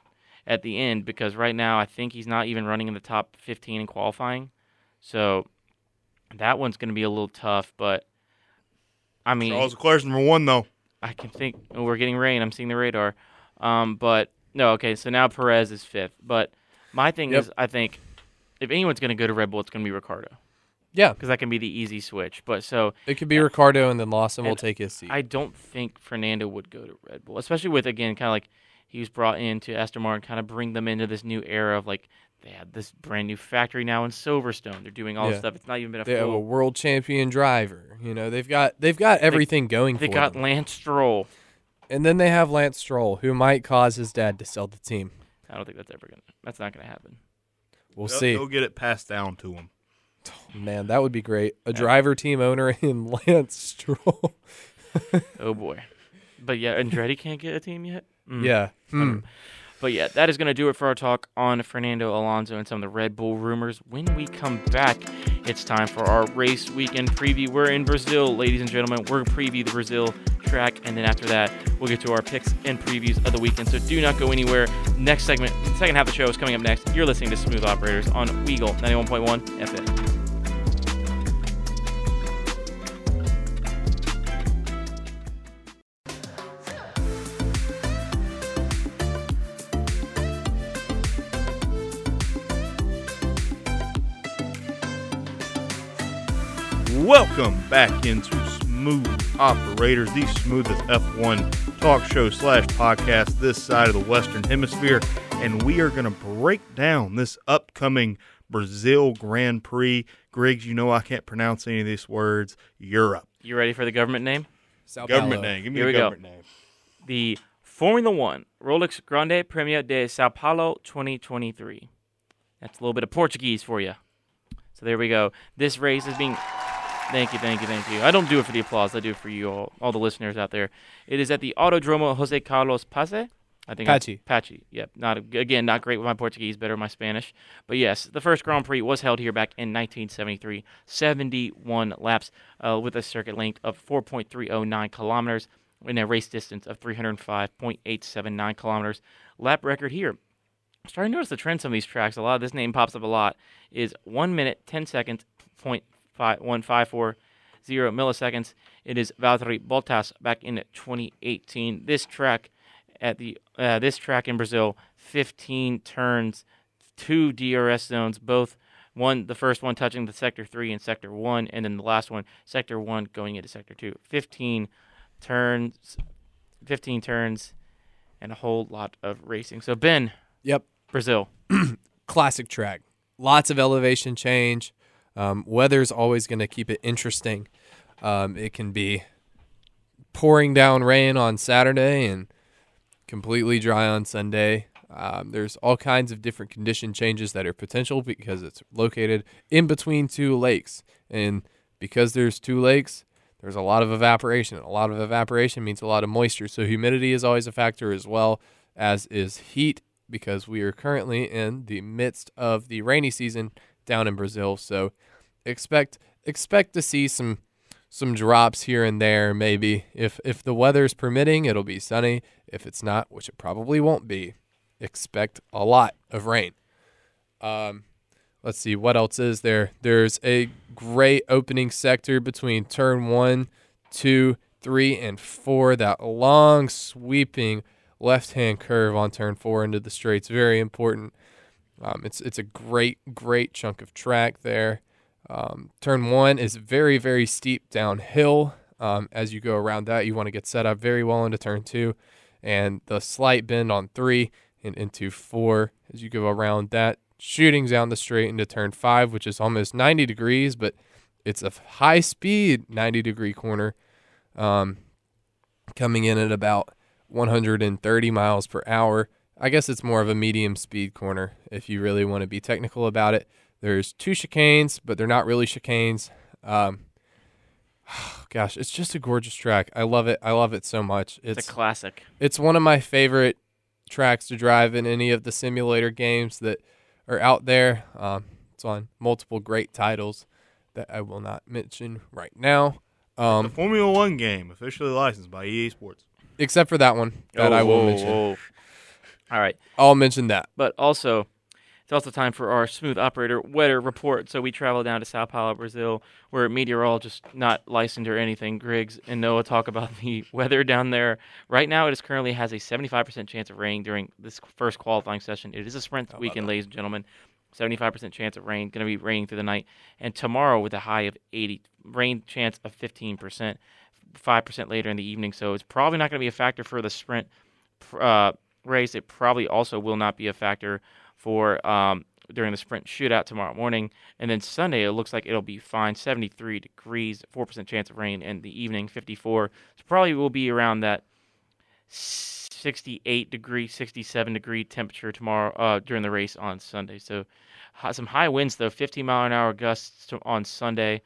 [0.45, 3.37] at the end because right now I think he's not even running in the top
[3.39, 4.49] 15 in qualifying.
[4.99, 5.47] So
[6.35, 7.73] that one's going to be a little tough.
[7.77, 8.05] But
[9.25, 10.65] I mean, Charles Leclerc's number one though.
[11.01, 12.41] I can think oh, we're getting rain.
[12.41, 13.15] I'm seeing the radar.
[13.59, 14.95] Um, but no, okay.
[14.95, 16.15] So now Perez is fifth.
[16.21, 16.51] But
[16.93, 17.39] my thing Yep.
[17.41, 17.99] is, I think
[18.59, 20.35] if anyone's going to go to Red Bull, it's going to be Ricciardo
[20.93, 21.13] yeah.
[21.13, 22.43] because that can be the easy switch.
[22.45, 25.09] But so It could be Ricciardo, and then Lawson will take his seat.
[25.11, 28.49] I don't think Fernando would go to Red Bull, especially with again kind of like
[28.87, 31.77] he was brought in to Aston Martin, kind of bring them into this new era
[31.77, 32.09] of like
[32.41, 34.81] they have this brand new factory now in Silverstone.
[34.81, 35.55] They're doing all this stuff.
[35.55, 37.97] It's not even been a they have a world champion driver.
[38.01, 40.41] You know, they've got they've got everything going They for got them.
[40.41, 41.27] Lance Stroll.
[41.89, 45.11] And then they have Lance Stroll, who might cause his dad to sell the team.
[45.49, 46.21] I don't think that's ever gonna.
[46.43, 47.17] That's not gonna happen.
[47.95, 48.33] We'll They'll- see.
[48.33, 49.69] They'll get it passed down to him.
[50.53, 51.55] Man, that would be great.
[51.65, 54.35] A driver team owner in Lance Stroll.
[55.39, 55.81] Oh boy.
[56.37, 58.03] But yeah, Andretti can't get a team yet.
[58.29, 58.43] Mm.
[58.43, 58.69] Yeah.
[58.89, 59.19] Hmm.
[59.79, 62.67] But yeah, that is going to do it for our talk on Fernando Alonso and
[62.67, 63.79] some of the Red Bull rumors.
[63.89, 64.97] When we come back,
[65.47, 67.49] it's time for our race weekend preview.
[67.49, 69.05] We're in Brazil, ladies and gentlemen.
[69.09, 72.21] We're going to preview the Brazil track, and then after that, we'll get to our
[72.21, 73.69] picks and previews of the weekend.
[73.69, 74.67] So do not go anywhere.
[74.97, 76.93] Next segment, second half of the show is coming up next.
[76.93, 80.10] You're listening to Smooth Operators on Weagle 91.1 FM.
[97.11, 103.95] Welcome back into Smooth Operators, the smoothest F1 talk show slash podcast this side of
[103.95, 105.01] the Western Hemisphere.
[105.33, 108.17] And we are going to break down this upcoming
[108.49, 110.05] Brazil Grand Prix.
[110.31, 112.55] Griggs, you know I can't pronounce any of these words.
[112.79, 113.27] Europe.
[113.41, 114.47] You ready for the government name?
[114.85, 115.53] Sao Government Paulo.
[115.53, 115.63] name.
[115.65, 116.29] Give me Here the we go.
[116.29, 116.43] name.
[117.07, 121.89] The Formula One Rolex Grande Premio de Sao Paulo 2023.
[122.61, 123.95] That's a little bit of Portuguese for you.
[124.71, 125.33] So there we go.
[125.57, 126.37] This race is being.
[127.09, 128.01] Thank you, thank you, thank you.
[128.01, 128.95] I don't do it for the applause.
[128.95, 130.69] I do it for you all, all the listeners out there.
[131.07, 133.27] It is at the Autodromo Jose Carlos Pace.
[133.67, 134.19] I think I- Pachi.
[134.23, 134.61] Pachi.
[134.71, 134.91] Yep.
[134.95, 137.33] Not again, not great with my Portuguese, better with my Spanish.
[137.67, 140.63] But yes, the first Grand Prix was held here back in 1973.
[140.85, 142.31] 71 laps
[142.65, 145.47] uh, with a circuit length of 4.309 kilometers
[145.85, 149.01] and a race distance of 305.879 kilometers.
[149.37, 150.11] Lap record here.
[150.11, 152.17] I'm starting to notice the trend some of these tracks.
[152.17, 153.35] A lot of this name pops up a lot.
[153.71, 155.25] Is one minute ten seconds
[155.61, 155.83] point
[156.13, 157.17] five one five four
[157.65, 158.53] zero milliseconds.
[158.85, 161.85] It is Valtteri Bottas back in 2018.
[161.85, 162.49] This track
[162.99, 166.45] at the uh, this track in Brazil, 15 turns,
[166.97, 168.55] two DRS zones, both
[168.93, 172.11] one the first one touching the sector three and sector one, and then the last
[172.11, 173.95] one sector one going into sector two.
[174.09, 174.67] 15
[175.21, 175.97] turns,
[176.65, 177.53] 15 turns,
[178.19, 179.61] and a whole lot of racing.
[179.61, 180.11] So Ben,
[180.43, 180.63] Yep.
[180.91, 181.29] Brazil.
[182.07, 182.81] classic track.
[183.17, 184.73] Lots of elevation change.
[185.15, 187.47] Um, weather's always going to keep it interesting.
[188.01, 189.03] Um, it can be
[190.13, 192.27] pouring down rain on Saturday and
[193.07, 194.67] completely dry on Sunday.
[194.89, 199.67] Um, there's all kinds of different condition changes that are potential because it's located in
[199.67, 200.83] between two lakes.
[201.09, 201.43] And
[201.79, 203.05] because there's two lakes,
[203.41, 204.57] there's a lot of evaporation.
[204.59, 206.47] A lot of evaporation means a lot of moisture.
[206.47, 208.41] So humidity is always a factor as well,
[208.75, 213.51] as is heat, because we are currently in the midst of the rainy season
[213.85, 214.57] down in Brazil.
[214.57, 214.91] So
[215.45, 217.39] expect expect to see some
[217.89, 219.85] some drops here and there maybe.
[219.93, 222.21] If if the weather's permitting, it'll be sunny.
[222.47, 224.35] If it's not, which it probably won't be,
[224.79, 226.53] expect a lot of rain.
[227.41, 227.83] Um
[228.43, 229.71] let's see what else is there.
[229.81, 233.49] There's a great opening sector between turn one,
[233.91, 237.63] two, three, and 4 that long sweeping
[237.99, 241.13] left-hand curve on turn 4 into the straights very important.
[241.81, 244.81] Um, it's it's a great great chunk of track there.
[245.29, 248.55] Um, turn one is very very steep downhill.
[248.79, 251.37] Um, as you go around that, you want to get set up very well into
[251.37, 251.95] turn two,
[252.41, 254.31] and the slight bend on three
[254.63, 259.11] and into four as you go around that, shooting down the straight into turn five,
[259.11, 260.75] which is almost 90 degrees, but
[261.25, 263.75] it's a high speed 90 degree corner,
[264.35, 264.77] um,
[265.75, 266.73] coming in at about
[267.07, 269.09] 130 miles per hour.
[269.43, 272.39] I guess it's more of a medium speed corner if you really want to be
[272.39, 273.27] technical about it.
[273.59, 276.11] There's two chicanes, but they're not really chicanes.
[276.43, 276.81] Um,
[278.29, 279.69] gosh, it's just a gorgeous track.
[279.75, 280.19] I love it.
[280.21, 281.19] I love it so much.
[281.23, 282.03] It's, It's a classic.
[282.19, 283.37] it's one of my favorite
[283.89, 286.59] tracks to drive in any of the simulator games that
[287.07, 287.83] are out there.
[287.97, 290.25] Um, it's on multiple great titles
[290.75, 292.75] that I will not mention right now.
[293.17, 296.05] The Um, Formula One game, officially licensed by EA Sports.
[296.37, 298.07] except for that one that Oh, I will whoa, mention.
[298.07, 298.37] whoa.
[299.31, 299.57] All right.
[299.77, 300.49] I'll mention that.
[300.57, 301.27] But also,
[301.83, 304.29] it's also time for our smooth operator weather report.
[304.29, 308.99] So we travel down to Sao Paulo, Brazil, where meteorologists not licensed or anything, Griggs
[309.07, 311.17] and Noah talk about the weather down there.
[311.47, 315.21] Right now, it is currently has a 75% chance of rain during this first qualifying
[315.21, 315.53] session.
[315.53, 317.05] It is a sprint weekend, ladies and gentlemen.
[317.57, 319.65] 75% chance of rain, going to be raining through the night.
[319.99, 323.57] And tomorrow with a high of 80, rain chance of 15%,
[324.13, 325.33] 5% later in the evening.
[325.33, 327.27] So it's probably not going to be a factor for the sprint
[327.99, 328.31] uh,
[328.65, 328.95] race.
[328.95, 330.81] It probably also will not be a factor
[331.15, 333.91] for um, during the sprint shootout tomorrow morning.
[334.19, 338.21] And then Sunday, it looks like it'll be fine 73 degrees, 4% chance of rain
[338.21, 339.51] in the evening, 54.
[339.77, 341.03] So probably will be around that
[341.89, 346.99] 68 degree, 67 degree temperature tomorrow uh, during the race on Sunday.
[346.99, 347.25] So
[347.91, 351.01] some high winds, though, 15 mile an hour gusts on Sunday,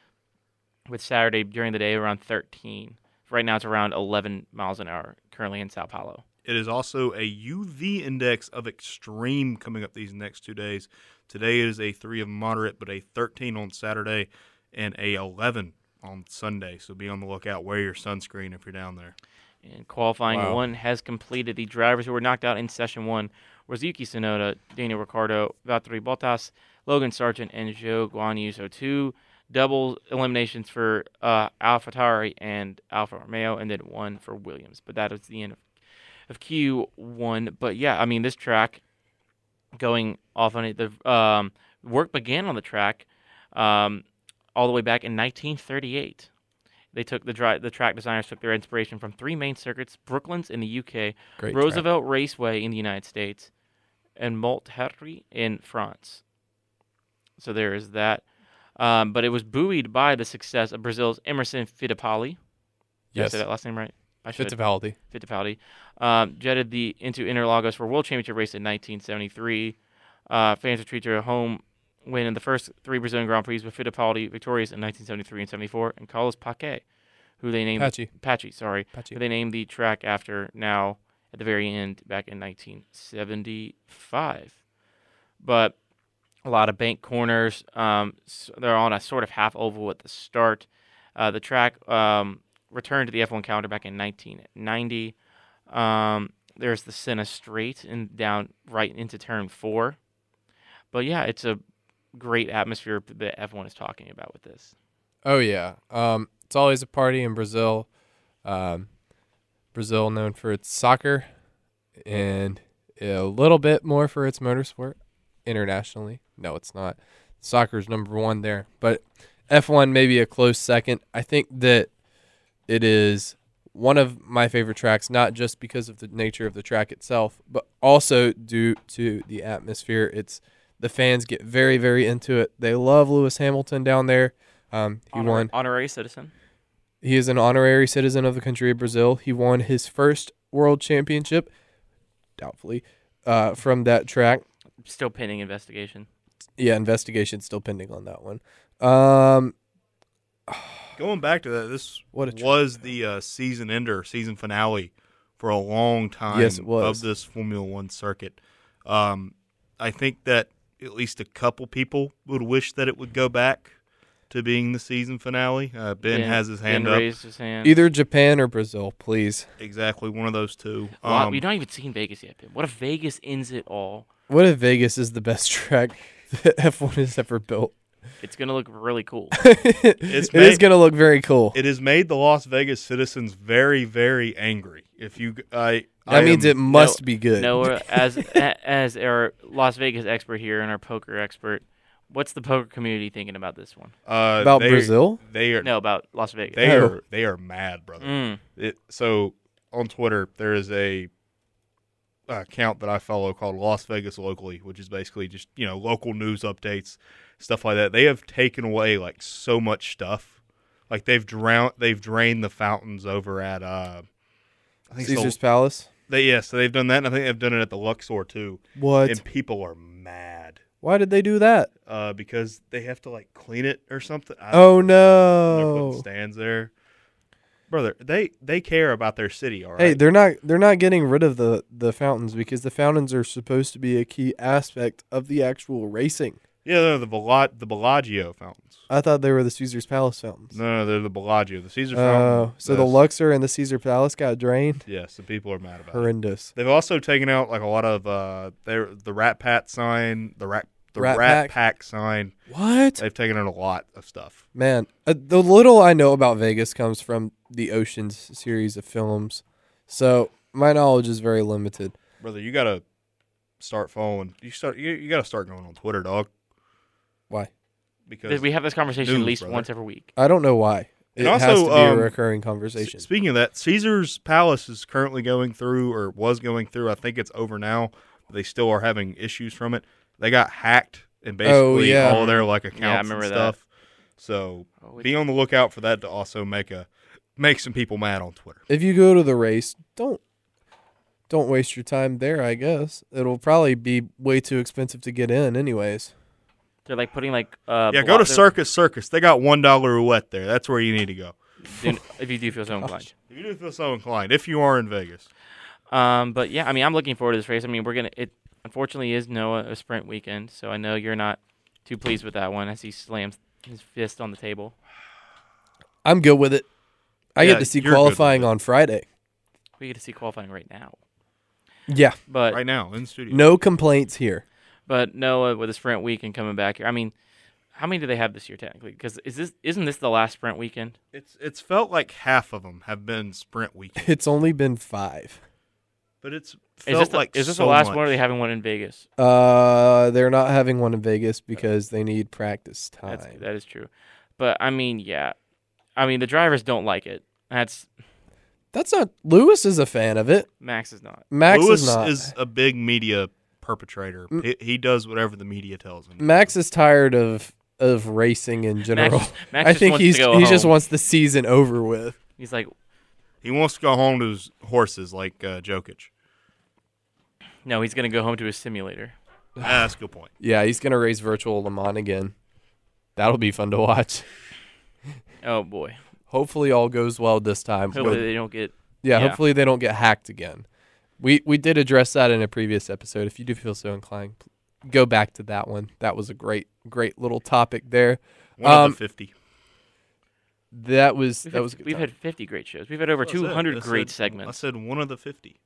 [0.89, 2.95] with Saturday during the day around 13.
[3.31, 6.23] Right now, it's around 11 miles an hour currently in Sao Paulo.
[6.45, 10.87] It is also a UV index of extreme coming up these next two days.
[11.27, 14.27] Today is a three of moderate, but a 13 on Saturday
[14.71, 16.77] and a 11 on Sunday.
[16.77, 17.63] So be on the lookout.
[17.63, 19.15] Wear your sunscreen if you're down there.
[19.63, 20.53] And qualifying Wow.
[20.53, 21.55] one has completed.
[21.55, 23.31] The drivers who were knocked out in session one
[23.67, 26.51] was Yuki Tsunoda, Daniel Ricciardo, Valtteri Bottas,
[26.85, 28.51] Logan Sargeant, and Zhou Guan Yu.
[28.51, 29.15] So two
[29.51, 34.83] double eliminations for uh, AlphaTauri and Alfa Romeo, and then one for Williams.
[34.85, 35.57] But that is the end of,
[36.29, 37.55] of Q1.
[37.59, 38.81] But yeah, I mean, this track
[39.77, 41.51] going off on it, the um,
[41.83, 43.05] work began on the track
[43.53, 44.03] um,
[44.55, 46.29] all the way back in 1938.
[46.93, 50.49] They took the dri- the track designers took their inspiration from three main circuits: Brooklands
[50.49, 51.15] in the UK, Great.
[51.37, 51.53] track.
[51.55, 53.51] Roosevelt Raceway in the United States,
[54.15, 56.23] and Montlhéry in France.
[57.37, 58.23] So there is that.
[58.77, 62.37] Um, but it was buoyed by the success of Brazil's Emerson Fittipaldi.
[63.13, 63.31] Did I Yes.
[63.31, 63.93] say that last name right?
[64.25, 64.47] I should.
[64.47, 64.95] Fittipaldi.
[65.13, 65.57] Fittipaldi,
[65.99, 69.77] um, jetted the into Interlagos for World Championship race in 1973.
[70.29, 71.61] Uh, fans retreat to a home
[72.05, 75.93] win in the first three Brazilian Grand Prix with Fittipaldi victorious in 1973 and 74,
[75.97, 76.81] and Carlos Paquet,
[77.39, 78.09] who they named Patchy.
[78.21, 79.15] Patchy, sorry, Patchy.
[79.15, 80.97] who they named the track after now
[81.33, 84.53] at the very end back in 1975.
[85.43, 85.77] But
[86.43, 87.63] a lot of bank corners.
[87.73, 90.67] Um, s- they're on a sort of half oval at the start.
[91.15, 92.41] Uh, the track um,
[92.75, 95.15] returned to the F1 calendar back in 1990.
[95.71, 99.95] Um, there's the Senna Straight and down right into turn four.
[100.91, 101.59] But yeah, it's a
[102.17, 104.75] great atmosphere that F1 is talking about with this.
[105.23, 105.75] Oh yeah.
[105.89, 107.87] Um, it's always a party in Brazil.
[108.43, 108.89] Um,
[109.73, 111.25] Brazil known for its soccer,
[112.05, 112.61] and
[113.01, 114.93] a little bit more for its motorsport
[115.45, 116.21] internationally.
[116.37, 116.97] No, it's not.
[117.41, 119.03] Soccer's number one there, but
[119.49, 121.01] F1 maybe a close second.
[121.13, 121.89] I think that
[122.67, 123.35] it is
[123.73, 127.41] one of my favorite tracks, not just because of the nature of the track itself,
[127.51, 130.09] but also due to the atmosphere.
[130.13, 130.39] It's
[130.79, 132.51] the fans get very, very into it.
[132.59, 134.33] They love Lewis Hamilton down there.
[134.71, 135.49] Um, he Honor- won.
[135.53, 136.31] honorary citizen.
[137.01, 139.15] He is an honorary citizen of the country of Brazil.
[139.17, 141.49] He won his first world championship,
[142.37, 142.83] doubtfully,
[143.25, 144.41] uh, from that track.
[144.85, 146.07] Still pending investigation.
[146.57, 148.39] Yeah, investigation still pending on that one.
[148.79, 149.53] Um,
[150.97, 154.91] Going back to that, this What was the uh, season ender, season finale
[155.37, 157.01] for a long time Yes, it was.
[157.01, 158.39] of this Formula One circuit.
[158.85, 159.33] Um,
[159.79, 160.49] I think that
[160.81, 163.71] at least a couple people would wish that it would go back
[164.29, 165.71] to being the season finale.
[165.77, 166.99] Uh, ben has his hand ben up.
[166.99, 167.67] raised his hand.
[167.67, 169.45] either Japan or Brazil, please.
[169.59, 170.89] Exactly, one of those two.
[171.03, 172.37] Wow, Um, we've not even seen Vegas yet.
[172.39, 172.49] Ben.
[172.53, 174.07] What if Vegas ends it all?
[174.27, 175.91] What if Vegas is the best track
[176.43, 177.73] that F1 has ever built?
[178.21, 179.29] It's gonna look really cool.
[179.43, 181.51] It is made- going to look very cool.
[181.55, 184.83] it has made the Las Vegas citizens very, very angry.
[184.97, 187.41] If you, I, that means it must No- be good.
[187.41, 191.63] Noah, as a- as our Las Vegas expert here and our poker expert,
[192.09, 193.91] what's the poker community thinking about this one?
[194.07, 195.19] uh, About they- Brazil?
[195.31, 196.55] They are No, about Las Vegas.
[196.55, 196.85] They Oh.
[196.85, 198.05] are they are mad, brother.
[198.05, 198.39] Mm.
[198.57, 199.33] It, so
[199.73, 201.09] on Twitter, there is a
[202.27, 206.13] account that I follow called Las Vegas Locally, which is basically just you know local
[206.13, 206.97] news updates,
[207.39, 207.91] stuff like that.
[207.91, 210.41] They have taken away like so much stuff,
[210.89, 214.01] like they've drowned, they've drained the fountains over at uh,
[214.91, 215.89] I think Caesar's Palace.
[216.09, 218.23] they yeah, so they've done that, and I think they've done it at the Luxor
[218.23, 219.09] too, What?
[219.09, 220.59] and people are mad.
[220.81, 221.71] Why did they do that?
[221.87, 224.35] Uh, because they have to like clean it or something.
[224.39, 225.91] Oh know.
[225.91, 225.99] No!
[225.99, 226.71] stands there,
[227.71, 227.95] brother.
[227.99, 229.65] They they care about their city.
[229.65, 229.81] All right.
[229.81, 233.23] Hey, they're not they're not getting rid of the the fountains because the fountains are
[233.23, 236.39] supposed to be a key aspect of the actual racing.
[236.65, 238.79] Yeah, they're the Bella- the Bellagio fountains.
[238.89, 240.55] I thought they were the Caesar's Palace fountains.
[240.57, 241.61] No, no, they're the Bellagio.
[241.61, 242.53] The Caesar Oh, fountain.
[242.57, 242.83] so the.
[242.85, 244.83] Luxor and the Caesar Palace got drained.
[244.87, 245.97] Yes, the people are mad about it.
[245.97, 246.53] Horrendous.
[246.55, 250.47] They've also taken out like a lot of uh, their the Rat Pat sign, the
[250.47, 251.51] Rat the Rat Rat, Pack?
[251.51, 252.33] Pack sign.
[252.51, 252.95] What?
[252.95, 254.47] They've taken out a lot of stuff.
[254.53, 259.43] Man, uh, the little I know about Vegas comes from the Oceans series of films.
[259.87, 261.91] So, my knowledge is very limited.
[262.21, 262.81] Brother, you gotta
[263.59, 264.35] start following.
[264.41, 264.77] You start.
[264.77, 266.27] You, you gotta start going on Twitter, dog.
[267.29, 267.49] Why?
[268.07, 269.53] Because We have this conversation News, at least brother.
[269.53, 270.13] once every week.
[270.15, 270.89] I don't know why.
[271.15, 272.99] It And has also, to be a um, recurring S- conversation.
[272.99, 276.89] Speaking of that, Caesar's Palace is currently going through, or was going through.
[276.91, 277.91] I think it's over now,
[278.27, 279.85] but they still are having issues from it.
[280.19, 282.09] They got hacked, and basically Oh, yeah.
[282.11, 283.55] all of their like accounts remember and that.
[283.55, 283.65] stuff.
[284.17, 286.87] So Oh, be on the lookout for that to also make a
[287.37, 288.61] make some people mad on Twitter.
[288.69, 290.21] if you go to the race, don't
[291.29, 293.03] don't waste your time there, I guess.
[293.11, 296.13] It'll probably be way too expensive to get in anyways.
[296.85, 299.09] They're like putting like uh yeah, blo- go to Circus Circus.
[299.09, 300.45] They got one dollar roulette there.
[300.45, 301.31] That's where you need to go
[301.81, 303.13] do- if you do feel so inclined.
[303.29, 304.31] if you do feel so inclined.
[304.31, 305.27] If you are in Vegas,
[305.91, 307.63] Um, but yeah, I mean, I'm looking forward to this race.
[307.63, 308.11] I mean, we're gonna.
[308.17, 308.31] It
[308.63, 311.39] unfortunately is Noah a sprint weekend, so I know you're not
[311.85, 314.73] too pleased with that one as he slams his fist on the table.
[316.03, 316.65] I'm good with it.
[317.35, 319.03] I Yeah, get to see you're good with qualifying on Friday.
[319.79, 320.93] We get to see qualifying right now,
[321.87, 323.35] Yeah, but right now in studio.
[323.35, 324.45] no complaints here.
[324.87, 326.87] But Noah with a sprint weekend coming back here.
[326.87, 327.11] I mean,
[327.71, 328.91] how many do they have this year technically?
[328.91, 330.97] Because is this isn't this the last sprint weekend?
[331.13, 335.41] It's it's felt like half of them have been sprint weekend, It's only been five.
[336.21, 337.95] but it's Is felt this the, like is this so the last much.
[337.95, 338.05] one?
[338.05, 339.07] Or are they having one in Vegas?
[339.17, 343.17] Uh, they're not having one in Vegas because they need practice time.
[343.19, 343.87] That's that is true,
[344.37, 345.33] but I mean, yeah,
[345.97, 347.23] I mean the drivers don't like it.
[347.49, 347.87] That's
[348.71, 349.09] That's not.
[349.23, 350.49] Lewis is a fan of it.
[350.59, 351.23] Max is not.
[351.29, 352.09] Max Lewis is not.
[352.09, 353.27] is a big media
[353.65, 354.27] perpetrator.
[354.29, 354.43] Mm.
[354.45, 356.17] He, he does whatever the media tells him.
[356.19, 359.19] Max is tired of of racing in general.
[359.19, 362.15] Max, Max I think he's to go he just wants the season over with.
[362.37, 362.67] He's like,
[363.41, 366.09] He wants to go home to his horses like uh, Jokic.
[367.65, 369.13] no, he's gonna go home to his simulator.
[369.57, 370.31] Ah, that's a good point.
[370.39, 372.33] Yeah, he's gonna race virtual Le Mans again.
[373.15, 374.23] That'll be fun to watch.
[375.47, 375.95] Oh boy,
[376.27, 377.91] Hopefully, all goes well this time.
[377.91, 378.73] hopefully With- they don't get.
[379.03, 379.27] yeah, yeah.
[379.27, 380.65] hopefully they don't get hacked again.
[381.19, 383.27] We we did address that in a previous episode.
[383.27, 384.35] If you do feel so inclined,
[384.91, 385.89] go back to that one.
[385.99, 388.19] That was a great great little topic there.
[388.57, 389.33] One Um, of the fifty.
[390.71, 392.01] That was We've, that had, was a good we've time.
[392.01, 392.89] had 50 great shows.
[392.89, 393.49] We've had over That's what I said.
[393.53, 395.61] 200 great said- I said one of the fifty.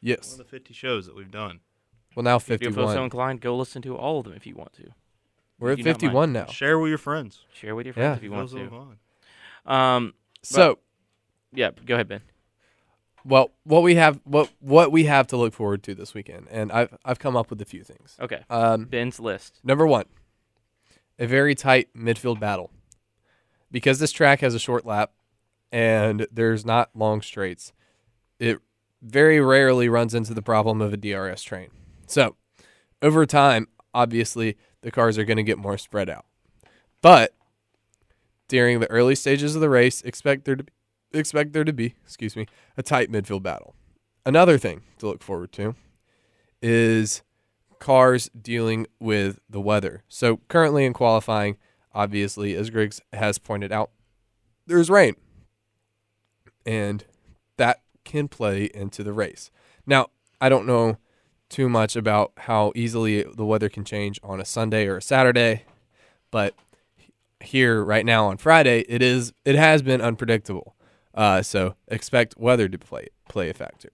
[0.00, 0.32] yes.
[0.32, 1.60] One of the fifty shows that we've done.
[2.14, 2.54] Well, now fifty-one.
[2.56, 4.72] If you fifty feel so inclined, go listen to all of them if you want
[4.74, 4.88] to.
[5.58, 6.00] We're at do not mind.
[6.00, 6.46] fifty one now.
[6.46, 7.44] Share with your friends.
[7.52, 8.16] Share with your friends Yeah.
[8.16, 8.96] if you want so
[9.66, 9.72] to.
[9.72, 10.78] Um, So
[11.52, 12.22] yeah, go ahead, Ben.
[13.26, 16.70] Well, what we have what what we have to look forward to this weekend, and
[16.70, 18.16] I've I've come up with a few things.
[18.20, 19.60] Okay, Um, Ben's list.
[19.64, 20.04] Number one,
[21.18, 22.70] a very tight midfield battle.
[23.70, 25.12] Because this track has a short lap
[25.72, 27.72] and there's not long straights,
[28.38, 28.60] it
[29.02, 31.70] very rarely runs into the problem of a DRS train.
[32.06, 32.36] So,
[33.02, 36.26] over time, obviously, the cars are going to get more spread out.
[37.02, 37.34] But
[38.48, 40.72] during the early stages of the race, expect there to be,
[41.18, 42.46] expect there to be, excuse me,
[42.76, 43.74] a tight midfield battle.
[44.24, 45.74] Another thing to look forward to
[46.62, 47.22] is
[47.78, 50.02] cars dealing with the weather.
[50.08, 51.56] So currently in qualifying,
[51.94, 53.90] obviously, as Griggs has pointed out,
[54.66, 55.14] there's rain.
[56.64, 57.04] And
[57.56, 59.50] that can play into the race.
[59.86, 60.08] Now,
[60.40, 60.98] I don't know
[61.48, 65.64] too much about how easily the weather can change on a Sunday or a Saturday,
[66.30, 66.54] but
[67.40, 70.75] here right now on Friday, it is it has been unpredictable.
[71.16, 73.90] Uh, so expect weather to play play a factor.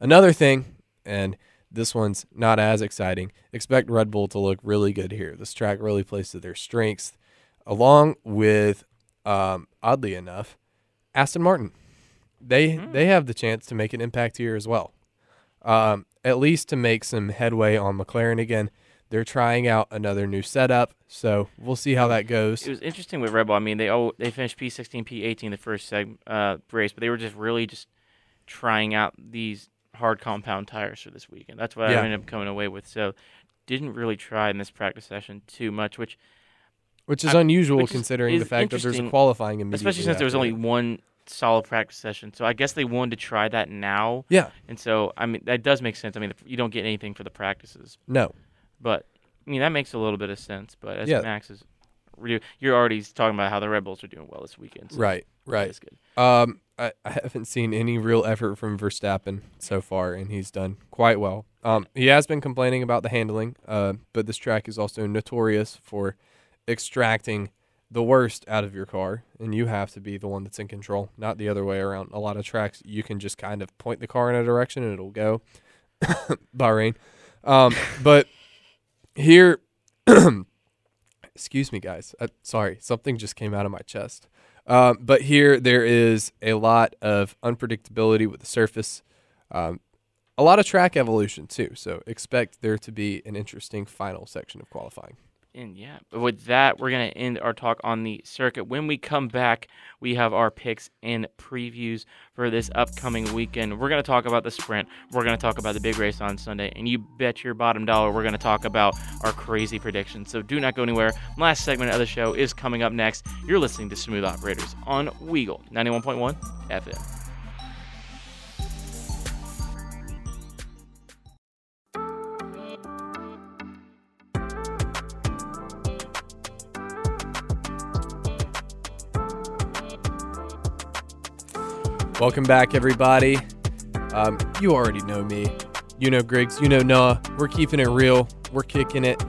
[0.00, 1.36] Another thing, and
[1.70, 3.32] this one's not as exciting.
[3.52, 5.36] Expect Red Bull to look really good here.
[5.38, 7.12] This track really plays to their strengths,
[7.66, 8.84] along with,
[9.24, 10.58] um, oddly enough,
[11.14, 11.72] Aston Martin.
[12.40, 14.92] They they have the chance to make an impact here as well.
[15.62, 18.70] Um, at least to make some headway on McLaren again.
[19.10, 22.66] They're trying out another new setup, so we'll see how that goes.
[22.66, 23.54] It was interesting with Red Bull.
[23.54, 27.10] I mean, they oh they finished P16, P18 the first seg uh, race, but they
[27.10, 27.86] were just really just
[28.46, 31.58] trying out these hard compound tires for this weekend.
[31.58, 32.00] That's what Yeah.
[32.00, 32.86] I ended up coming away with.
[32.86, 33.14] So
[33.66, 36.18] didn't really try in this practice session too much, which
[37.06, 39.76] Which is I- unusual which is- considering the fact that there's a qualifying immediately.
[39.76, 42.32] especially since there was only one solid practice session.
[42.34, 45.62] So I guess they wanted to try that now, Yeah, and so I mean that
[45.62, 46.16] does make sense.
[46.16, 48.34] I mean you don't get anything for the practices, no,
[48.80, 49.06] but
[49.46, 50.76] I mean that makes a little bit of sense.
[50.78, 51.20] But as Yeah.
[51.20, 51.64] Max is,
[52.58, 54.92] you're already talking about how the Red Bulls are doing well this weekend.
[54.92, 55.66] So right, right.
[55.66, 55.98] That's good.
[56.16, 60.76] Um, I, I haven't seen any real effort from Verstappen so far, and he's done
[60.90, 61.46] quite well.
[61.62, 65.78] Um, he has been complaining about the handling, uh, but this track is also notorious
[65.82, 66.16] for
[66.68, 67.50] extracting
[67.90, 70.66] the worst out of your car, and you have to be the one that's in
[70.66, 72.10] control, not the other way around.
[72.12, 74.82] A lot of tracks, you can just kind of point the car in a direction
[74.82, 75.42] and it'll go.
[76.56, 76.96] Bahrain.
[77.44, 78.26] Um, but
[79.14, 79.60] here,
[81.34, 82.14] excuse me, guys.
[82.20, 84.28] Uh, sorry, something just came out of my chest.
[84.66, 89.02] Um, but here there is a lot of unpredictability with the surface,
[89.50, 89.80] um,
[90.38, 91.72] a lot of track evolution too.
[91.74, 95.16] So expect there to be an interesting final section of qualifying.
[95.56, 98.64] And yeah, with that, we're going to end our talk on the circuit.
[98.64, 99.68] When we come back,
[100.00, 103.78] we have our picks and previews for this upcoming weekend.
[103.78, 104.88] We're going to talk about the sprint.
[105.12, 106.72] We're going to talk about the big race on Sunday.
[106.74, 110.28] And you bet your bottom dollar we're going to talk about our crazy predictions.
[110.28, 111.12] So do not go anywhere.
[111.38, 113.24] Last segment of the show is coming up next.
[113.46, 116.34] You're listening to Smooth Operators on Weagle 91.1
[116.70, 117.23] FM.
[132.20, 133.36] Welcome back, everybody.
[134.12, 135.46] Um, you already know me.
[135.98, 136.60] You know Griggs.
[136.60, 137.20] You know Noah.
[137.38, 138.28] We're keeping it real.
[138.52, 139.22] We're kicking it.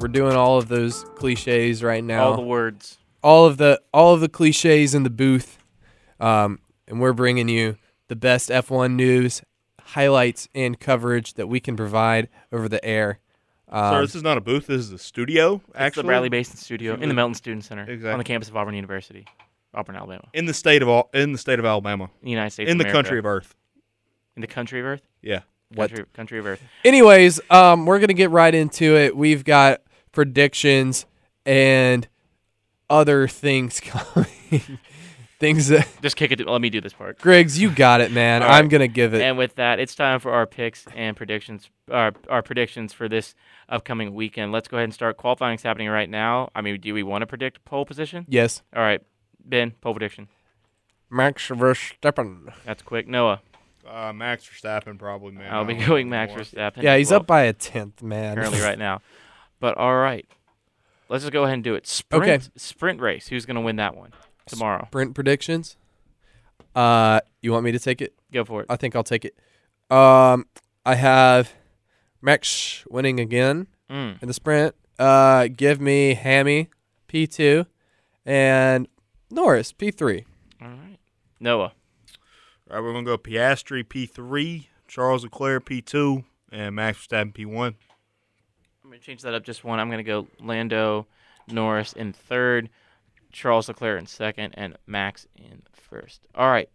[0.00, 2.24] We're doing all of those cliches right now.
[2.24, 2.98] All the words.
[3.22, 5.58] all of the all of the cliches in the booth,
[6.20, 7.76] um, and we're bringing you
[8.08, 9.42] the best F1 news,
[9.80, 13.18] highlights, and coverage that we can provide over the air.
[13.68, 14.66] so Um, this is not a booth.
[14.68, 15.54] This is a studio.
[15.68, 17.82] It's Actually, the Bradley Basin Studio in the Melton Student Center
[18.12, 19.26] on the campus of Auburn University,
[19.74, 22.68] Auburn, Alabama, in the state of in the state of Alabama, in the United States,
[22.70, 22.96] in of the America.
[22.98, 23.54] country of Earth.
[24.36, 25.02] in the country of Earth.
[25.22, 25.40] Yeah.
[25.74, 25.90] What?
[25.90, 26.62] Country, country of Earth.
[26.84, 29.16] anyways, um, we're gonna get right into it.
[29.16, 31.06] We've got predictions
[31.46, 32.08] and
[32.88, 34.78] other things coming.
[35.38, 36.44] things that Just kick it.
[36.46, 37.18] Let me do this part.
[37.18, 38.42] Griggs, you got it, man.
[38.42, 38.58] All right.
[38.58, 39.22] I'm gonna give it.
[39.22, 41.70] And with that, it's time for our picks and predictions.
[41.90, 43.34] Our, our predictions for this
[43.68, 44.50] upcoming weekend.
[44.52, 45.16] Let's go ahead and start.
[45.16, 45.30] qualifying.
[45.58, 46.50] Qualifying's happening right now.
[46.54, 48.26] I mean, do we want to predict pole position?
[48.28, 49.00] yes, All right,
[49.44, 50.28] Ben, pole prediction.
[51.10, 52.52] Max Verstappen.
[52.64, 53.08] That's quick.
[53.08, 53.40] Noah,
[53.86, 55.52] Uh, Max Verstappen probably, man.
[55.52, 56.40] I'll be going Max more.
[56.40, 56.82] Verstappen.
[56.82, 58.36] Yeah, he's Well, up by a tenth, man.
[58.36, 59.00] currently right now.
[59.58, 60.26] But all right,
[61.08, 61.86] let's just go ahead and do it.
[61.86, 62.44] Sprint, Okay.
[62.56, 63.28] sprint race.
[63.28, 64.12] Who's going to win that one
[64.46, 64.84] tomorrow?
[64.86, 65.76] Sprint predictions.
[66.74, 68.14] Uh, you want me to take it?
[68.32, 68.66] Go for it.
[68.70, 69.34] I think I'll take it.
[69.90, 70.46] Um,
[70.86, 71.52] I have
[72.22, 74.22] Max winning again Mm.
[74.22, 74.76] in the sprint.
[75.00, 76.68] Uh, give me Hammy
[77.08, 77.66] P two
[78.24, 78.86] and
[79.30, 80.24] Norris P three.
[80.60, 80.98] All right,
[81.38, 81.72] Noah.
[82.70, 87.32] All right, we're gonna go Piastri P three, Charles Leclerc P two, and Max Verstappen
[87.32, 87.76] P one.
[88.82, 89.78] I'm going to change that up just one.
[89.78, 91.06] I'm going to go Lando
[91.46, 92.70] Norris in third,
[93.30, 96.26] Charles Leclerc in second, and Max in first.
[96.34, 96.68] All right.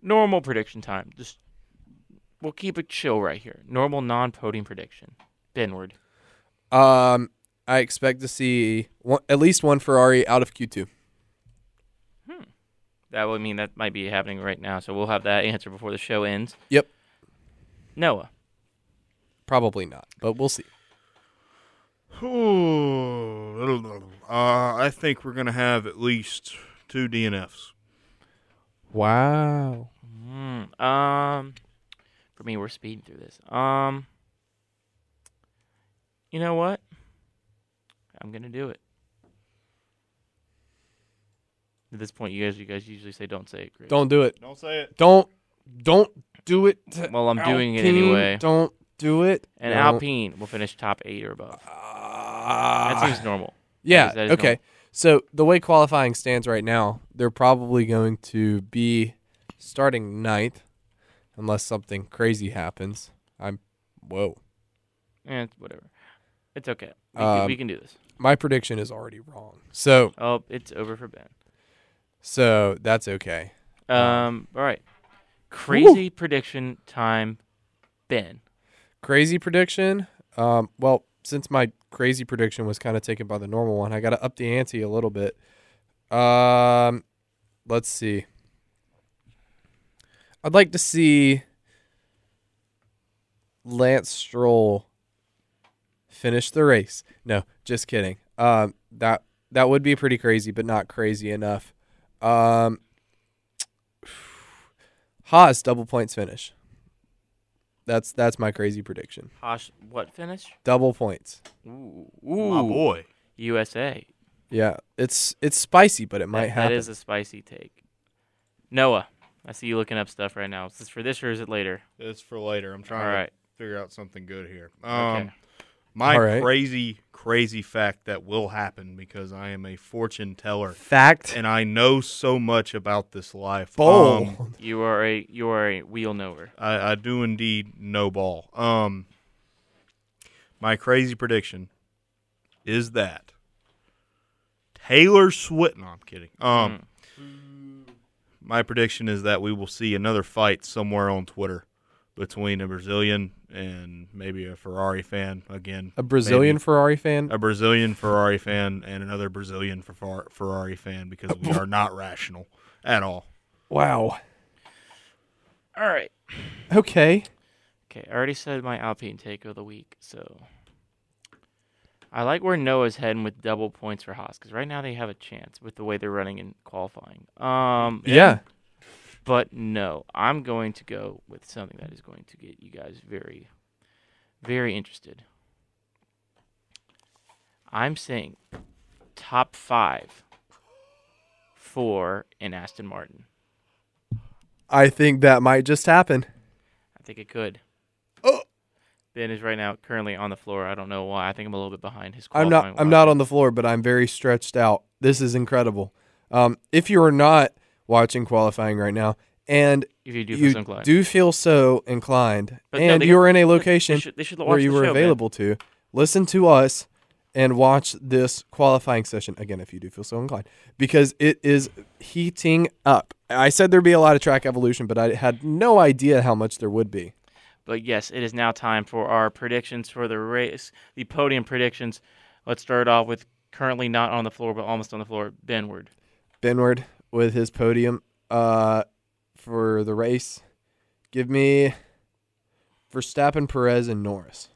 [0.00, 1.10] Normal prediction time.
[1.16, 1.40] Just
[2.40, 3.64] we'll keep it chill right here.
[3.66, 5.16] Normal non-podium prediction.
[5.56, 5.94] Benward.
[6.70, 7.30] Um,
[7.66, 10.86] I expect to see one, at least one Ferrari out of Q two.
[13.14, 15.92] That would mean that might be happening right now, so we'll have that answer before
[15.92, 16.56] the show ends.
[16.68, 16.88] Yep.
[17.94, 18.28] Noah.
[19.46, 20.64] Probably not, but we'll see.
[22.24, 26.56] Ooh, uh, I think we're gonna have at least
[26.88, 27.70] two DNFs.
[28.92, 29.90] Wow.
[30.26, 31.54] Mm, um,
[32.34, 33.38] for me, we're speeding through this.
[33.48, 34.08] Um,
[36.32, 36.80] you know what?
[38.20, 38.80] I'm gonna do it.
[41.94, 43.72] At this point, you guys, you guys usually say don't say it.
[43.74, 43.88] Chris.
[43.88, 44.38] Don't do it.
[44.40, 44.96] Don't say it.
[44.98, 45.28] Don't
[45.82, 46.10] don't
[46.44, 46.78] do it.
[47.10, 48.36] Well, I'm doing it Alpine, anyway.
[48.38, 49.46] Don't do it.
[49.58, 49.82] And Don't.
[49.82, 51.60] Alpine will finish top eight or above.
[51.66, 52.98] Ah.
[53.00, 53.54] That seems normal.
[53.86, 54.06] Yeah.
[54.06, 54.46] That is- that is okay.
[54.48, 54.62] normal.
[54.92, 59.14] So the way qualifying stands right now, they're probably going to be
[59.58, 60.62] starting ninth,
[61.36, 63.10] unless something crazy happens.
[63.38, 63.58] I'm
[64.08, 64.38] whoa.
[65.28, 65.90] Eh, it's whatever.
[66.54, 66.92] It's okay.
[67.14, 67.96] We, can, we Um, can do this.
[68.18, 69.60] My prediction is already wrong.
[69.72, 71.28] So Oh, it's over for Ben.
[72.26, 73.52] So that's okay.
[73.86, 74.48] Um.
[74.56, 74.80] All right.
[75.50, 77.38] Crazy prediction time,
[78.08, 78.40] Ben.
[79.02, 80.06] Crazy prediction.
[80.38, 80.70] Um.
[80.78, 84.10] Well, since my crazy prediction was kind of taken by the normal one, I got
[84.10, 85.36] to up the ante a little bit.
[86.10, 87.04] Um.
[87.68, 88.24] Let's see.
[90.42, 91.42] I'd like to see
[93.64, 94.86] Lance Stroll
[96.08, 97.04] finish the race.
[97.24, 98.16] No, just kidding.
[98.38, 101.74] Um, that that would be pretty crazy, but not crazy enough.
[102.24, 102.80] Um,
[105.24, 106.52] Haas double points finish.
[107.86, 109.30] That's that's my crazy prediction.
[109.40, 110.46] Hosh, what finish?
[110.64, 111.42] Double points.
[111.66, 113.04] Ooh, My boy.
[113.36, 114.06] USA.
[114.50, 116.72] Yeah, it's it's spicy, but it might That- happen.
[116.72, 117.84] That is a spicy take.
[118.70, 119.06] Noah,
[119.44, 120.66] I see you looking up stuff right now.
[120.66, 121.82] Is this for this or is it later?
[121.98, 122.72] It's for later.
[122.72, 123.32] I'm trying All to right.
[123.58, 124.70] figure out something good here.
[124.82, 125.30] Um, Okay.
[125.94, 126.42] My All right.
[126.42, 131.34] crazy, crazy fact that will happen because I am a fortune teller Fact.
[131.36, 133.76] and I know so much about this life.
[133.76, 134.28] Bold.
[134.28, 136.50] Um, You are a you are a wheel knower.
[136.58, 138.50] I, I do indeed know ball.
[138.54, 139.06] Um,
[140.60, 141.68] my crazy prediction
[142.64, 143.32] is that
[144.86, 145.76] Taylor Swift.
[145.76, 146.30] No, I'm kidding.
[146.40, 146.82] Um,
[148.42, 151.64] my prediction is that we will see another fight somewhere on Twitter
[152.14, 155.92] between a Brazilian and maybe a Ferrari fan again.
[155.96, 157.28] a Brazilian maybe Ferrari fan.
[157.30, 162.46] a Brazilian Ferrari fan and another Brazilian Ferrari fan because we are not rational
[162.84, 163.26] at all.
[163.68, 164.18] wow.
[165.76, 166.10] All right.
[166.74, 167.24] Okay.
[167.90, 170.40] Okay, I already said my Alpine take of the week, so
[172.12, 175.08] I like where Noah's heading with double points for Haas because right now they have
[175.08, 177.26] a chance with the way they're running in qualifying.
[177.36, 178.38] Um, Yeah.
[179.24, 183.00] But no, I'm going to go with something that is going to get you guys
[183.06, 183.48] very,
[184.42, 185.22] very interested.
[187.72, 188.36] I'm saying
[189.16, 190.24] top five
[191.54, 193.24] for an Aston Martin.
[194.70, 196.26] I think that might just happen.
[196.98, 197.60] I think it could.
[198.22, 198.42] Oh.
[199.14, 200.66] Ben is right now currently on the floor.
[200.66, 201.28] I don't know why.
[201.28, 202.28] I think I'm a little bit behind his.
[202.32, 202.74] I'm not.
[202.76, 204.82] I'm not on the floor, but I'm very stretched out.
[205.00, 205.92] This is incredible.
[206.30, 207.52] Um, if you are not
[207.86, 209.16] watching qualifying right now,
[209.48, 210.84] and If you do you feel so inclined.
[210.84, 214.22] do feel so inclined, But and they- you are in a They location should, they
[214.22, 215.56] should where you were show, available to,
[215.92, 216.86] listen to us
[217.34, 221.68] and watch this qualifying session again if you do feel so inclined because it is
[222.00, 223.12] heating up.
[223.28, 226.34] I said there'd be a lot of track evolution, but I had no idea how
[226.36, 227.12] much there would be.
[227.66, 232.00] But yes, it is now time for our predictions for the race, the podium predictions.
[232.46, 235.86] Let's start off with currently not on the floor, but almost on the floor, Benward.
[236.42, 236.84] Benward
[237.14, 238.82] with his podium uh,
[239.36, 240.42] for the race.
[241.12, 241.72] Give me
[242.92, 244.48] Verstappen, Perez, and Norris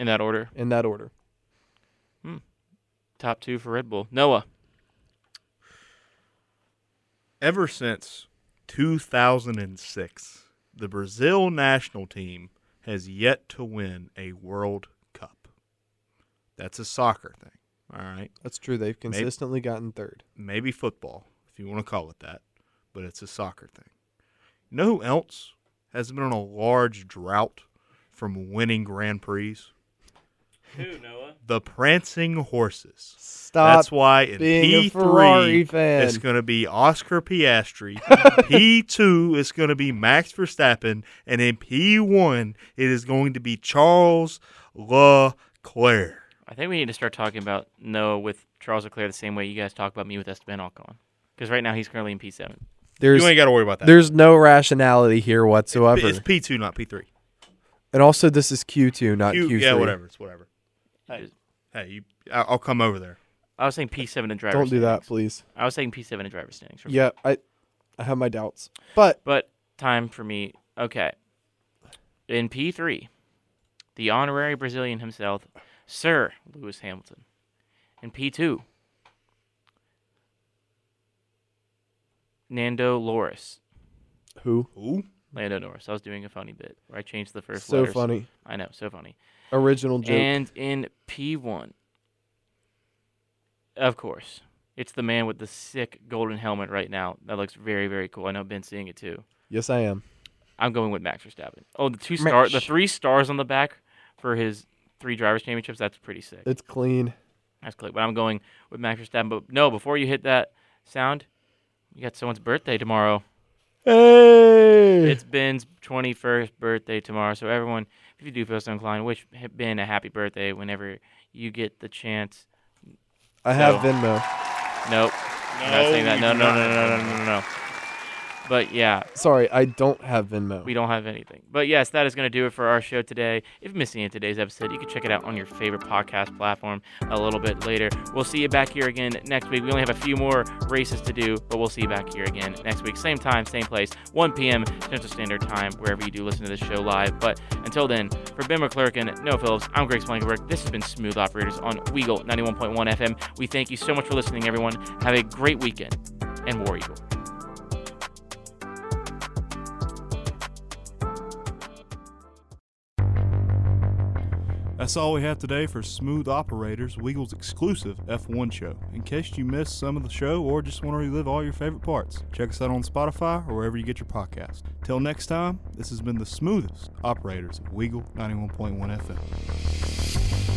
[0.00, 1.12] In that order, in that order.
[2.22, 2.38] Hmm.
[3.18, 4.08] top two for Red Bull.
[4.10, 4.46] Noah.
[7.40, 8.26] Ever since
[8.66, 10.44] 2006,
[10.74, 12.50] the Brazil national team
[12.80, 15.46] has yet to win a World Cup.
[16.56, 17.52] That's a soccer thing.
[17.92, 18.32] All right.
[18.42, 18.76] That's true.
[18.76, 20.24] They've consistently gotten third.
[20.36, 22.42] Maybe football, if you want to call it that,
[22.92, 23.90] but it's a soccer thing.
[24.70, 25.52] You know who else
[25.92, 27.60] has been on a large drought
[28.10, 29.56] from winning Grand Prix?
[30.76, 31.34] Who, Noah?
[31.46, 33.14] The Prancing Horses.
[33.18, 37.94] Stop That's why in being a P3 it's going to be Oscar Piastri.
[38.02, 43.56] P2 is going to be Max Verstappen, and in P1 it is going to be
[43.56, 44.40] Charles
[44.74, 46.16] Leclerc.
[46.48, 49.46] I think we need to start talking about Noah with Charles Leclerc the same way
[49.46, 50.96] you guys talk about me with Esteban Ocon.
[51.36, 52.56] Because right now he's currently in P7.
[53.00, 53.86] There's you ain't got to worry about that.
[53.86, 56.06] there's no rationality here whatsoever.
[56.06, 57.02] it's P2, not P3.
[57.92, 59.60] and also, this is Q2, not Q- Q3.
[59.60, 60.06] yeah, whatever.
[60.06, 60.46] It's whatever.
[61.08, 61.28] Hey.
[61.72, 63.18] Hey, you, I- I'll come over there.
[63.58, 65.08] I was saying P7 and driver Don't do that, standings.
[65.08, 65.42] please.
[65.56, 66.80] I was saying P7 in driver standings.
[66.80, 66.94] for me.
[66.94, 67.38] Yeah, I
[67.98, 70.52] I have my doubts, but But time for me.
[70.78, 71.12] Okay.
[72.28, 73.08] In P3,
[73.96, 75.46] the honorary Brazilian himself,
[75.86, 77.22] Sir Lewis Hamilton.
[78.02, 78.62] In P2,
[82.54, 83.60] Nando Loris.
[84.42, 84.68] who?
[84.74, 85.04] Who?
[85.34, 85.88] Lando Norris.
[85.88, 87.94] I was doing a funny bit where I changed the first So letters.
[87.94, 88.26] funny.
[88.46, 89.16] I know, so funny.
[89.52, 90.10] Original joke.
[90.16, 91.72] And in P1,
[93.76, 94.40] of course,
[94.76, 97.16] it's the man with the sick golden helmet right now.
[97.26, 98.26] That looks very, very cool.
[98.26, 99.22] I know Ben's seeing it too.
[99.48, 100.02] yes, I am.
[100.56, 101.64] I'm going with Max Verstappen.
[101.76, 102.66] Oh, the two star, the Max.
[102.66, 103.78] three stars on the back
[104.18, 104.66] for his
[105.00, 105.80] three drivers championships.
[105.80, 106.42] That's pretty sick.
[106.46, 107.12] It's clean.
[107.60, 107.92] That's click.
[107.92, 108.40] But I'm going
[108.70, 109.28] with Max Verstappen.
[109.30, 110.52] But no, before you hit that
[110.84, 111.26] sound,
[111.94, 113.22] you got someone's birthday tomorrow.
[113.84, 117.34] Hey, It's Ben's 21st birthday tomorrow.
[117.34, 117.86] So everyone,
[118.18, 120.98] if you do feel so inclined, wish Ben a happy birthday whenever
[121.32, 122.46] you get the chance.
[123.44, 124.22] I have Venmo.
[124.90, 125.12] Nope.
[125.56, 126.20] I'm not saying that.
[126.20, 127.44] No, no, no, no, no, no, no, no.
[128.48, 130.64] But yeah, Sorry, I don't have Venmo.
[130.64, 131.42] We don't have anything.
[131.50, 133.42] But yes, that is going to do it for our show today.
[133.60, 135.82] If you missed any of today's episode, you can check it out on your favorite
[135.82, 137.88] podcast platform a little bit later.
[138.12, 139.62] We'll see you back here again next week.
[139.62, 142.24] We only have a few more races to do, but we'll see you back here
[142.24, 142.96] again next week.
[142.96, 144.64] Same time, same place, 1 p.m.
[144.80, 147.18] Central Standard Time, wherever you do listen to this show live.
[147.18, 150.48] But until then, for Ben McClurkin, Noah Phillips, I'm Greg Splankenberg.
[150.48, 153.38] This has been Smooth Operators on Weagle 91.1 FM.
[153.38, 154.74] We thank you so much for listening, everyone.
[155.02, 155.96] Have a great weekend,
[156.46, 156.96] and War Eagle.
[164.84, 168.76] That's all we have today for Smooth Operators, Weagle's exclusive F1 show.
[168.92, 171.54] In case you missed some of the show or just want to relive all your
[171.54, 174.64] favorite parts, check us out on Spotify or wherever you get your podcast.
[174.82, 180.53] Till next time, this has been the smoothest operators of Weagle 91.1 FM.